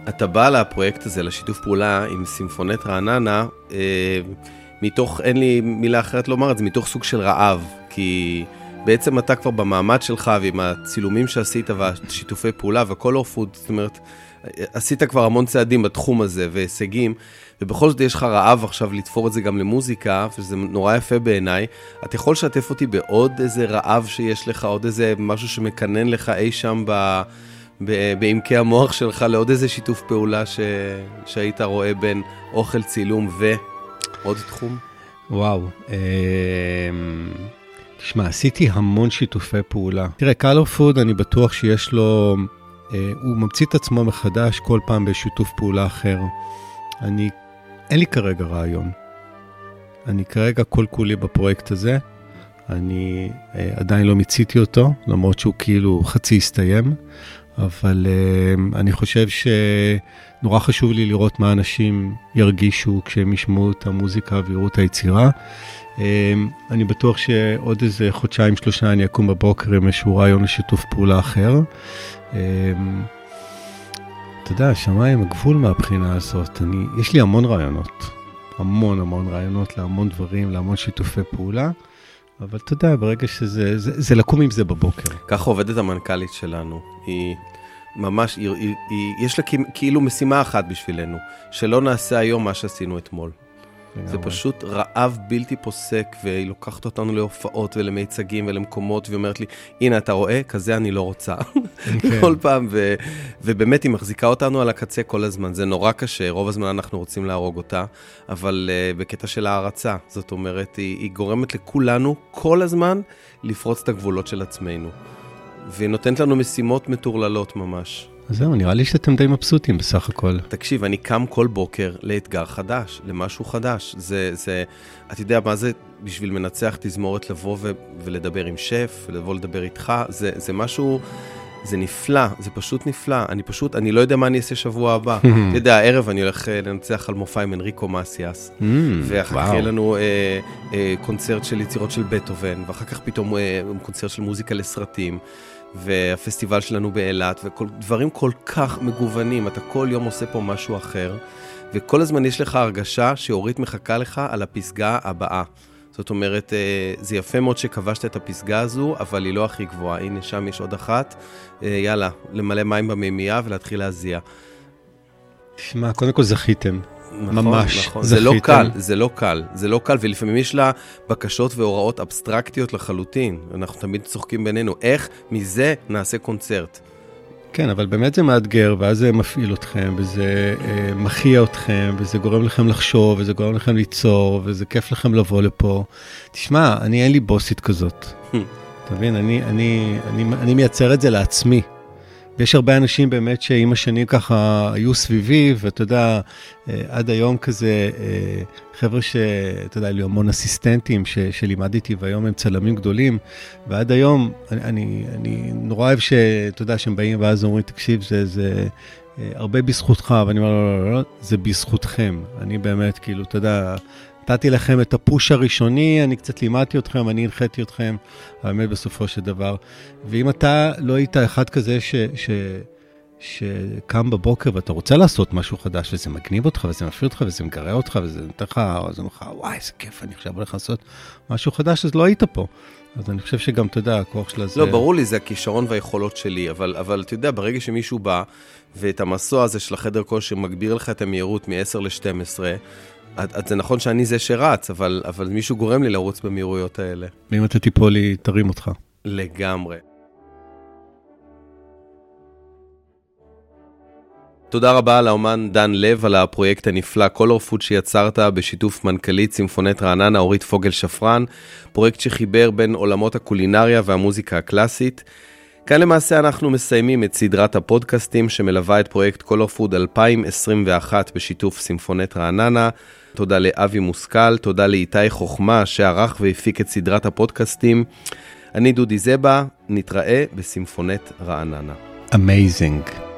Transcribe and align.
אתה 0.09 0.27
בא 0.27 0.49
לפרויקט 0.49 1.07
הזה, 1.07 1.23
לשיתוף 1.23 1.61
פעולה 1.61 2.05
עם 2.05 2.25
סימפונט 2.25 2.87
רעננה, 2.87 3.47
אה, 3.73 4.21
מתוך, 4.83 5.21
אין 5.21 5.37
לי 5.37 5.61
מילה 5.61 6.01
אחרת 6.01 6.29
לומר 6.29 6.51
את 6.51 6.59
זה, 6.59 6.64
מתוך 6.64 6.87
סוג 6.87 7.05
של 7.05 7.21
רעב. 7.21 7.66
כי 7.90 8.45
בעצם 8.85 9.18
אתה 9.18 9.35
כבר 9.35 9.51
במעמד 9.51 10.03
שלך 10.03 10.31
ועם 10.42 10.61
הצילומים 10.61 11.27
שעשית 11.27 11.71
והשיתופי 11.71 12.53
פעולה 12.53 12.85
והקולור 12.87 13.25
פוד, 13.25 13.49
זאת 13.53 13.68
אומרת, 13.68 13.99
עשית 14.57 15.03
כבר 15.03 15.25
המון 15.25 15.47
צעדים 15.47 15.83
בתחום 15.83 16.23
הזה 16.23 16.49
והישגים, 16.53 17.14
ובכל 17.62 17.90
זאת 17.90 18.01
יש 18.01 18.14
לך 18.14 18.23
רעב 18.23 18.64
עכשיו 18.64 18.92
לתפור 18.92 19.29
את 19.29 19.33
זה 19.33 19.40
גם 19.40 19.59
למוזיקה, 19.59 20.29
וזה 20.38 20.57
נורא 20.57 20.97
יפה 20.97 21.18
בעיניי. 21.18 21.66
אתה 22.05 22.16
יכול 22.16 22.33
לשתף 22.33 22.71
אותי 22.71 22.87
בעוד 22.87 23.33
איזה 23.38 23.64
רעב 23.64 24.07
שיש 24.07 24.49
לך, 24.49 24.64
עוד 24.64 24.85
איזה 24.85 25.14
משהו 25.18 25.49
שמקנן 25.49 26.09
לך 26.09 26.29
אי 26.29 26.53
שם. 26.53 26.85
ב- 26.87 27.23
בעמקי 28.18 28.57
המוח 28.57 28.92
שלך 28.92 29.25
לעוד 29.29 29.51
איזה 29.51 29.68
שיתוף 29.68 30.03
פעולה 30.09 30.47
ש... 30.47 30.61
שהיית 31.27 31.61
רואה 31.61 31.95
בין 31.95 32.23
אוכל, 32.53 32.83
צילום 32.83 33.29
ועוד 33.38 34.37
תחום? 34.37 34.77
וואו, 35.31 35.68
אה, 35.88 35.97
תשמע, 38.03 38.27
עשיתי 38.27 38.69
המון 38.73 39.11
שיתופי 39.11 39.57
פעולה. 39.69 40.09
תראה, 40.17 40.35
קלר 40.35 40.65
פוד, 40.65 40.99
אני 40.99 41.15
בטוח 41.15 41.53
שיש 41.53 41.93
לו, 41.93 42.37
אה, 42.95 43.12
הוא 43.23 43.37
ממציא 43.37 43.67
את 43.67 43.75
עצמו 43.75 44.05
מחדש 44.05 44.61
כל 44.61 44.81
פעם 44.87 45.05
בשיתוף 45.05 45.51
פעולה 45.57 45.87
אחר. 45.87 46.19
אני, 47.01 47.31
אין 47.91 47.99
לי 47.99 48.07
כרגע 48.07 48.45
רעיון. 48.45 48.91
אני 50.07 50.25
כרגע 50.25 50.65
כל 50.65 50.87
כולי 50.91 51.17
בפרויקט 51.17 51.71
הזה. 51.71 51.99
אני 52.71 53.31
אה, 53.55 53.71
עדיין 53.77 54.07
לא 54.07 54.17
מיציתי 54.17 54.59
אותו, 54.59 54.93
למרות 55.07 55.38
שהוא 55.38 55.55
כאילו 55.59 56.03
חצי 56.05 56.37
הסתיים, 56.37 56.95
אבל 57.59 58.07
אה, 58.09 58.81
אני 58.81 58.93
חושב 58.93 59.27
שנורא 59.29 60.59
חשוב 60.59 60.93
לי 60.93 61.07
לראות 61.07 61.41
מה 61.41 61.53
אנשים 61.53 62.15
ירגישו 62.35 63.01
כשהם 63.05 63.33
ישמעו 63.33 63.71
את 63.71 63.87
המוזיקה 63.87 64.41
ויראו 64.47 64.67
את 64.67 64.79
היצירה. 64.79 65.31
אה, 65.99 66.35
אני 66.71 66.85
בטוח 66.85 67.17
שעוד 67.17 67.83
איזה 67.83 68.09
חודשיים, 68.11 68.57
שלושה 68.57 68.93
אני 68.93 69.05
אקום 69.05 69.27
בבוקר 69.27 69.73
עם 69.73 69.87
איזשהו 69.87 70.17
רעיון 70.17 70.45
לשיתוף 70.45 70.85
פעולה 70.91 71.19
אחר. 71.19 71.61
אה, 72.35 72.73
אתה 74.43 74.53
יודע, 74.53 74.75
שמיים 74.75 75.23
הגבול 75.23 75.57
מהבחינה 75.57 76.17
הזאת. 76.17 76.63
אני, 76.63 76.87
יש 77.01 77.13
לי 77.13 77.21
המון 77.21 77.45
רעיונות. 77.45 78.11
המון 78.59 79.01
המון 79.01 79.29
רעיונות 79.29 79.79
להמון 79.79 80.09
דברים, 80.09 80.51
להמון 80.51 80.77
שיתופי 80.77 81.21
פעולה. 81.31 81.71
אבל 82.41 82.59
אתה 82.65 82.73
יודע, 82.73 82.97
ברגע 82.97 83.27
שזה, 83.27 83.79
זה, 83.79 84.01
זה 84.01 84.15
לקום 84.15 84.41
עם 84.41 84.51
זה 84.51 84.65
בבוקר. 84.65 85.17
ככה 85.29 85.51
עובדת 85.51 85.77
המנכ"לית 85.77 86.33
שלנו. 86.33 86.81
היא 87.07 87.37
ממש, 87.97 88.37
היא, 88.37 88.51
היא, 88.51 88.75
היא, 88.91 89.27
יש 89.27 89.39
לה 89.39 89.45
כאילו 89.75 90.01
משימה 90.01 90.41
אחת 90.41 90.65
בשבילנו, 90.71 91.17
שלא 91.51 91.81
נעשה 91.81 92.19
היום 92.19 92.45
מה 92.45 92.55
שעשינו 92.55 92.99
אתמול. 92.99 93.31
זה 94.05 94.19
פשוט 94.19 94.65
רעב 94.65 95.19
בלתי 95.29 95.57
פוסק, 95.57 96.07
והיא 96.25 96.49
לוקחת 96.49 96.85
אותנו 96.85 97.13
להופעות 97.13 97.77
ולמיצגים 97.77 98.47
ולמקומות, 98.47 99.09
והיא 99.09 99.17
אומרת 99.17 99.40
לי, 99.40 99.47
הנה, 99.81 99.99
אתה 99.99 100.13
רואה? 100.13 100.43
כזה 100.43 100.77
אני 100.77 100.90
לא 100.90 101.03
רוצה. 101.03 101.37
כן. 102.01 102.11
כל 102.21 102.37
פעם, 102.40 102.69
ו, 102.71 102.95
ובאמת 103.43 103.83
היא 103.83 103.90
מחזיקה 103.90 104.27
אותנו 104.27 104.61
על 104.61 104.69
הקצה 104.69 105.03
כל 105.03 105.25
הזמן. 105.25 105.55
זה 105.55 105.65
נורא 105.65 105.93
קשה, 105.93 106.31
רוב 106.31 106.49
הזמן 106.49 106.67
אנחנו 106.67 106.99
רוצים 106.99 107.25
להרוג 107.25 107.57
אותה, 107.57 107.85
אבל 108.29 108.71
uh, 108.71 108.99
בקטע 108.99 109.27
של 109.27 109.47
הערצה. 109.47 109.97
זאת 110.09 110.31
אומרת, 110.33 110.77
היא, 110.77 110.99
היא 110.99 111.11
גורמת 111.11 111.55
לכולנו 111.55 112.17
כל 112.31 112.63
הזמן 112.63 113.01
לפרוץ 113.43 113.81
את 113.83 113.88
הגבולות 113.88 114.27
של 114.27 114.43
עצמנו. 114.43 114.88
והיא 115.69 115.88
נותנת 115.88 116.21
לנו 116.21 116.37
משימות 116.37 116.88
מטורללות 116.88 117.57
ממש. 117.57 118.12
זהו, 118.33 118.55
נראה 118.55 118.75
לי 118.75 118.85
שאתם 118.85 119.17
די 119.17 119.27
מבסוטים 119.27 119.79
בסך 119.79 120.09
הכל. 120.09 120.39
תקשיב, 120.49 120.85
אני 120.85 120.97
קם 120.97 121.25
כל 121.29 121.47
בוקר 121.47 121.93
לאתגר 122.03 122.45
חדש, 122.45 123.01
למשהו 123.07 123.45
חדש. 123.45 123.95
זה, 123.99 124.31
זה, 124.35 124.65
אתה 125.13 125.21
יודע 125.21 125.41
מה 125.45 125.57
זה 125.57 125.73
בשביל 126.05 126.31
מנצח 126.31 126.77
תזמורת 126.81 127.31
לבוא 127.31 127.57
ו, 127.61 127.73
ולדבר 128.05 128.45
עם 128.45 128.57
שף, 128.57 129.07
ולבוא 129.07 129.35
לדבר 129.35 129.63
איתך, 129.63 129.93
זה, 130.09 130.31
זה 130.37 130.53
משהו 130.53 131.01
זה 131.65 131.77
נפלא, 131.77 132.27
זה 132.39 132.51
פשוט 132.51 132.87
נפלא. 132.87 133.17
אני 133.29 133.43
פשוט, 133.43 133.77
אני 133.77 133.93
לא 133.93 134.01
יודע 134.01 134.17
מה 134.17 134.27
אני 134.27 134.37
אעשה 134.37 134.55
שבוע 134.55 134.93
הבא. 134.93 135.19
אתה 135.19 135.57
יודע, 135.57 135.77
הערב 135.77 136.09
אני 136.09 136.23
הולך 136.23 136.49
אה, 136.49 136.61
לנצח 136.67 137.09
על 137.09 137.15
מופע 137.15 137.43
עם 137.43 137.55
אנריקו 137.55 137.89
מסיאס, 137.89 138.51
Mm, 138.61 138.65
ואחר 139.03 139.43
כך. 139.43 139.49
יהיה 139.53 139.63
לנו 139.63 139.97
אה, 139.97 140.41
אה, 140.75 140.95
קונצרט 141.01 141.45
של 141.45 141.61
יצירות 141.61 141.91
של 141.91 142.03
בטהובן, 142.03 142.63
ואחר 142.67 142.85
כך 142.85 143.01
פתאום 143.01 143.37
אה, 143.37 143.63
קונצרט 143.83 144.11
של 144.11 144.23
מוזיקה 144.23 144.55
לסרטים, 144.55 145.19
והפסטיבל 145.75 146.60
שלנו 146.60 146.92
באילת, 146.92 147.44
ודברים 147.44 148.10
כל 148.10 148.31
כך 148.46 148.83
מגוונים, 148.83 149.48
אתה 149.48 149.60
כל 149.60 149.88
יום 149.90 150.04
עושה 150.04 150.27
פה 150.27 150.40
משהו 150.40 150.77
אחר, 150.77 151.16
וכל 151.75 152.00
הזמן 152.00 152.25
יש 152.25 152.40
לך 152.40 152.56
הרגשה 152.56 153.16
שאורית 153.16 153.58
מחכה 153.58 153.98
לך 153.98 154.20
על 154.31 154.42
הפסגה 154.42 154.98
הבאה. 155.02 155.42
זאת 155.90 156.10
אומרת, 156.10 156.52
אה, 156.52 156.94
זה 157.00 157.16
יפה 157.16 157.40
מאוד 157.40 157.58
שכבשת 157.58 158.04
את 158.04 158.16
הפסגה 158.16 158.60
הזו, 158.60 158.96
אבל 159.00 159.25
היא 159.25 159.35
לא 159.35 159.44
הכי 159.44 159.64
גבוהה. 159.64 160.00
הנה, 160.00 160.23
שם 160.23 160.48
יש 160.48 160.60
עוד 160.60 160.75
אחת. 160.75 161.14
אה, 161.62 161.68
יאללה, 161.68 162.10
למלא 162.33 162.62
מים 162.62 162.88
במימייה 162.88 163.40
ולהתחיל 163.44 163.79
להזיע. 163.79 164.18
שמע, 165.56 165.92
קודם 165.92 166.12
כל 166.12 166.23
זכיתם. 166.23 166.81
נכון, 167.23 167.44
ממש, 167.44 167.88
נכון. 167.88 168.02
זה 168.02 168.20
לא. 168.20 168.35
קל, 168.42 168.70
זה 168.75 168.96
לא 168.96 169.10
קל, 169.14 169.42
זה 169.54 169.68
לא 169.68 169.81
קל, 169.85 169.96
ולפעמים 170.00 170.37
יש 170.37 170.54
לה 170.54 170.70
בקשות 171.08 171.52
והוראות 171.56 172.00
אבסטרקטיות 172.00 172.73
לחלוטין. 172.73 173.38
אנחנו 173.54 173.81
תמיד 173.81 174.02
צוחקים 174.02 174.44
בינינו, 174.44 174.75
איך 174.83 175.08
מזה 175.31 175.75
נעשה 175.88 176.18
קונצרט? 176.18 176.79
כן, 177.52 177.68
אבל 177.68 177.87
באמת 177.87 178.14
זה 178.14 178.23
מאתגר, 178.23 178.77
ואז 178.79 178.98
זה 178.98 179.12
מפעיל 179.12 179.54
אתכם, 179.54 179.94
וזה 179.96 180.54
אה, 180.64 180.94
מכריע 180.94 181.42
אתכם, 181.42 181.94
וזה 181.98 182.18
גורם 182.18 182.42
לכם 182.42 182.68
לחשוב, 182.68 183.18
וזה 183.18 183.33
גורם 183.33 183.54
לכם 183.54 183.77
ליצור, 183.77 184.42
וזה 184.44 184.64
כיף 184.64 184.92
לכם 184.92 185.14
לבוא 185.14 185.42
לפה. 185.42 185.85
תשמע, 186.33 186.77
אני 186.81 187.04
אין 187.04 187.12
לי 187.12 187.20
בוסית 187.20 187.60
כזאת. 187.60 188.06
אתה 188.85 188.94
מבין? 188.94 189.16
אני, 189.16 189.42
אני, 189.42 189.98
אני, 190.10 190.25
אני 190.42 190.54
מייצר 190.54 190.94
את 190.94 191.00
זה 191.00 191.10
לעצמי. 191.10 191.62
ויש 192.39 192.55
הרבה 192.55 192.77
אנשים 192.77 193.11
באמת 193.11 193.43
שעם 193.43 193.73
השנים 193.73 194.07
ככה 194.07 194.71
היו 194.75 194.95
סביבי, 194.95 195.55
ואתה 195.59 195.83
יודע, 195.83 196.21
אה, 196.69 196.81
עד 196.89 197.11
היום 197.11 197.37
כזה, 197.37 197.91
אה, 197.99 198.43
חבר'ה 198.79 199.03
שאתה 199.03 199.79
יודע, 199.79 199.89
היו 199.89 199.97
לי 199.97 200.03
המון 200.03 200.29
אסיסטנטים 200.29 201.07
ש, 201.07 201.19
שלימדתי, 201.19 201.97
והיום 201.99 202.27
הם 202.27 202.33
צלמים 202.33 202.75
גדולים, 202.75 203.19
ועד 203.67 203.93
היום, 203.93 204.33
אני, 204.53 204.65
אני, 204.65 205.05
אני 205.15 205.51
נורא 205.55 205.87
אוהב 205.87 205.99
שאתה 205.99 206.63
יודע, 206.63 206.79
שהם 206.79 206.97
באים 206.97 207.21
ואז 207.21 207.45
אומרים, 207.45 207.63
תקשיב, 207.63 208.03
זה, 208.03 208.27
זה 208.27 208.67
אה, 209.19 209.31
הרבה 209.35 209.63
בזכותך, 209.63 210.15
ואני 210.27 210.39
אומר, 210.39 210.51
לא, 210.51 210.79
לא, 210.79 210.85
לא, 210.85 210.93
לא, 210.93 211.03
זה 211.21 211.37
בזכותכם. 211.37 212.23
אני 212.41 212.59
באמת, 212.59 212.99
כאילו, 212.99 213.23
אתה 213.23 213.37
יודע, 213.37 213.77
נתתי 214.23 214.50
לכם 214.50 214.81
את 214.81 214.94
הפוש 214.94 215.33
הראשוני, 215.33 216.04
אני 216.04 216.16
קצת 216.16 216.42
לימדתי 216.42 216.79
אתכם, 216.79 217.08
אני 217.08 217.25
הנחיתי 217.25 217.62
אתכם, 217.62 217.96
האמת 218.42 218.68
בסופו 218.68 219.08
של 219.08 219.20
דבר. 219.20 219.56
ואם 220.04 220.31
אתה 220.31 220.73
לא 220.79 220.94
היית 220.94 221.16
אחד 221.16 221.50
כזה 221.50 221.81
ש, 221.81 221.94
ש, 222.14 222.31
שקם 223.20 224.10
בבוקר 224.10 224.50
ואתה 224.54 224.73
רוצה 224.73 224.96
לעשות 224.96 225.35
משהו 225.35 225.58
חדש, 225.58 225.94
וזה 225.94 226.10
מגניב 226.10 226.44
אותך, 226.44 226.66
וזה 226.70 226.87
מפעיל 226.87 227.08
אותך, 227.10 227.25
וזה 227.27 227.44
מגרה 227.44 227.73
אותך, 227.73 227.98
וזה 228.02 228.20
נותן 228.20 228.44
לך, 228.44 228.58
אז 228.58 228.98
אומר 228.98 229.10
לך, 229.16 229.25
וואי, 229.37 229.56
איזה 229.56 229.73
כיף, 229.79 230.02
אני 230.02 230.14
עכשיו 230.14 230.35
הולך 230.35 230.54
לעשות 230.54 230.81
משהו 231.31 231.52
חדש, 231.52 231.85
אז 231.85 231.94
לא 231.94 232.04
היית 232.04 232.23
פה. 232.25 232.46
אז 232.96 233.10
אני 233.10 233.20
חושב 233.20 233.38
שגם, 233.38 233.66
אתה 233.66 233.79
יודע, 233.79 233.98
הכוח 233.98 234.29
שלה 234.29 234.46
זה... 234.46 234.60
לא, 234.60 234.66
ברור 234.66 234.94
לי, 234.94 235.04
זה 235.04 235.16
הכישרון 235.16 235.66
והיכולות 235.68 236.16
שלי, 236.16 236.50
אבל, 236.50 236.77
אבל 236.77 237.02
אתה 237.02 237.14
יודע, 237.14 237.31
ברגע 237.31 237.60
שמישהו 237.60 237.98
בא, 237.98 238.23
ואת 238.77 239.00
המסוע 239.00 239.44
הזה 239.44 239.60
של 239.60 239.75
החדר 239.75 240.02
כושר 240.02 240.37
מגביר 240.37 240.75
לך 240.75 240.90
את 240.90 241.02
המהירות 241.02 241.48
מ-10 241.48 241.79
ל-12, 241.79 242.40
אז 243.17 243.42
זה 243.46 243.56
נכון 243.56 243.81
שאני 243.81 244.04
זה 244.04 244.19
שרץ, 244.19 244.71
אבל, 244.71 245.02
אבל 245.04 245.27
מישהו 245.29 245.56
גורם 245.56 245.83
לי 245.83 245.90
לרוץ 245.90 246.21
במהירויות 246.21 246.79
האלה. 246.79 247.06
ואם 247.31 247.44
אתה 247.44 247.58
תיפול 247.58 247.92
לי, 247.92 248.17
תרים 248.17 248.48
אותך. 248.48 248.71
לגמרי. 249.04 249.77
תודה 254.48 254.73
רבה 254.73 255.02
לאומן 255.02 255.48
דן 255.52 255.73
לב 255.75 256.04
על 256.04 256.15
הפרויקט 256.15 256.67
הנפלא 256.67 257.06
Color 257.17 257.50
Food 257.50 257.60
שיצרת 257.60 258.19
בשיתוף 258.19 258.85
מנכ"לית 258.85 259.31
צימפונט 259.31 259.83
רעננה 259.83 260.19
אורית 260.19 260.42
פוגל 260.42 260.71
שפרן, 260.71 261.25
פרויקט 261.73 262.00
שחיבר 262.00 262.50
בין 262.50 262.75
עולמות 262.75 263.15
הקולינריה 263.15 263.83
והמוזיקה 263.85 264.38
הקלאסית. 264.38 265.04
כאן 265.67 265.81
למעשה 265.81 266.19
אנחנו 266.19 266.50
מסיימים 266.50 267.04
את 267.04 267.15
סדרת 267.15 267.56
הפודקאסטים 267.56 268.29
שמלווה 268.29 268.81
את 268.81 268.88
פרויקט 268.88 269.23
Color 269.23 269.58
Food 269.58 269.75
2021 269.75 271.13
בשיתוף 271.15 271.60
סימפונט 271.60 272.17
רעננה. 272.17 272.69
תודה 273.15 273.38
לאבי 273.38 273.79
מושכל, 273.79 274.38
תודה 274.38 274.67
לאיתי 274.67 275.10
חוכמה 275.10 275.67
שערך 275.67 276.17
והפיק 276.21 276.60
את 276.60 276.69
סדרת 276.69 277.06
הפודקאסטים. 277.06 277.85
אני 278.54 278.73
דודי 278.73 278.98
זבה, 278.98 279.44
נתראה 279.69 280.25
בסימפונט 280.35 281.13
רעננה. 281.27 281.75
Amazing. 282.15 283.12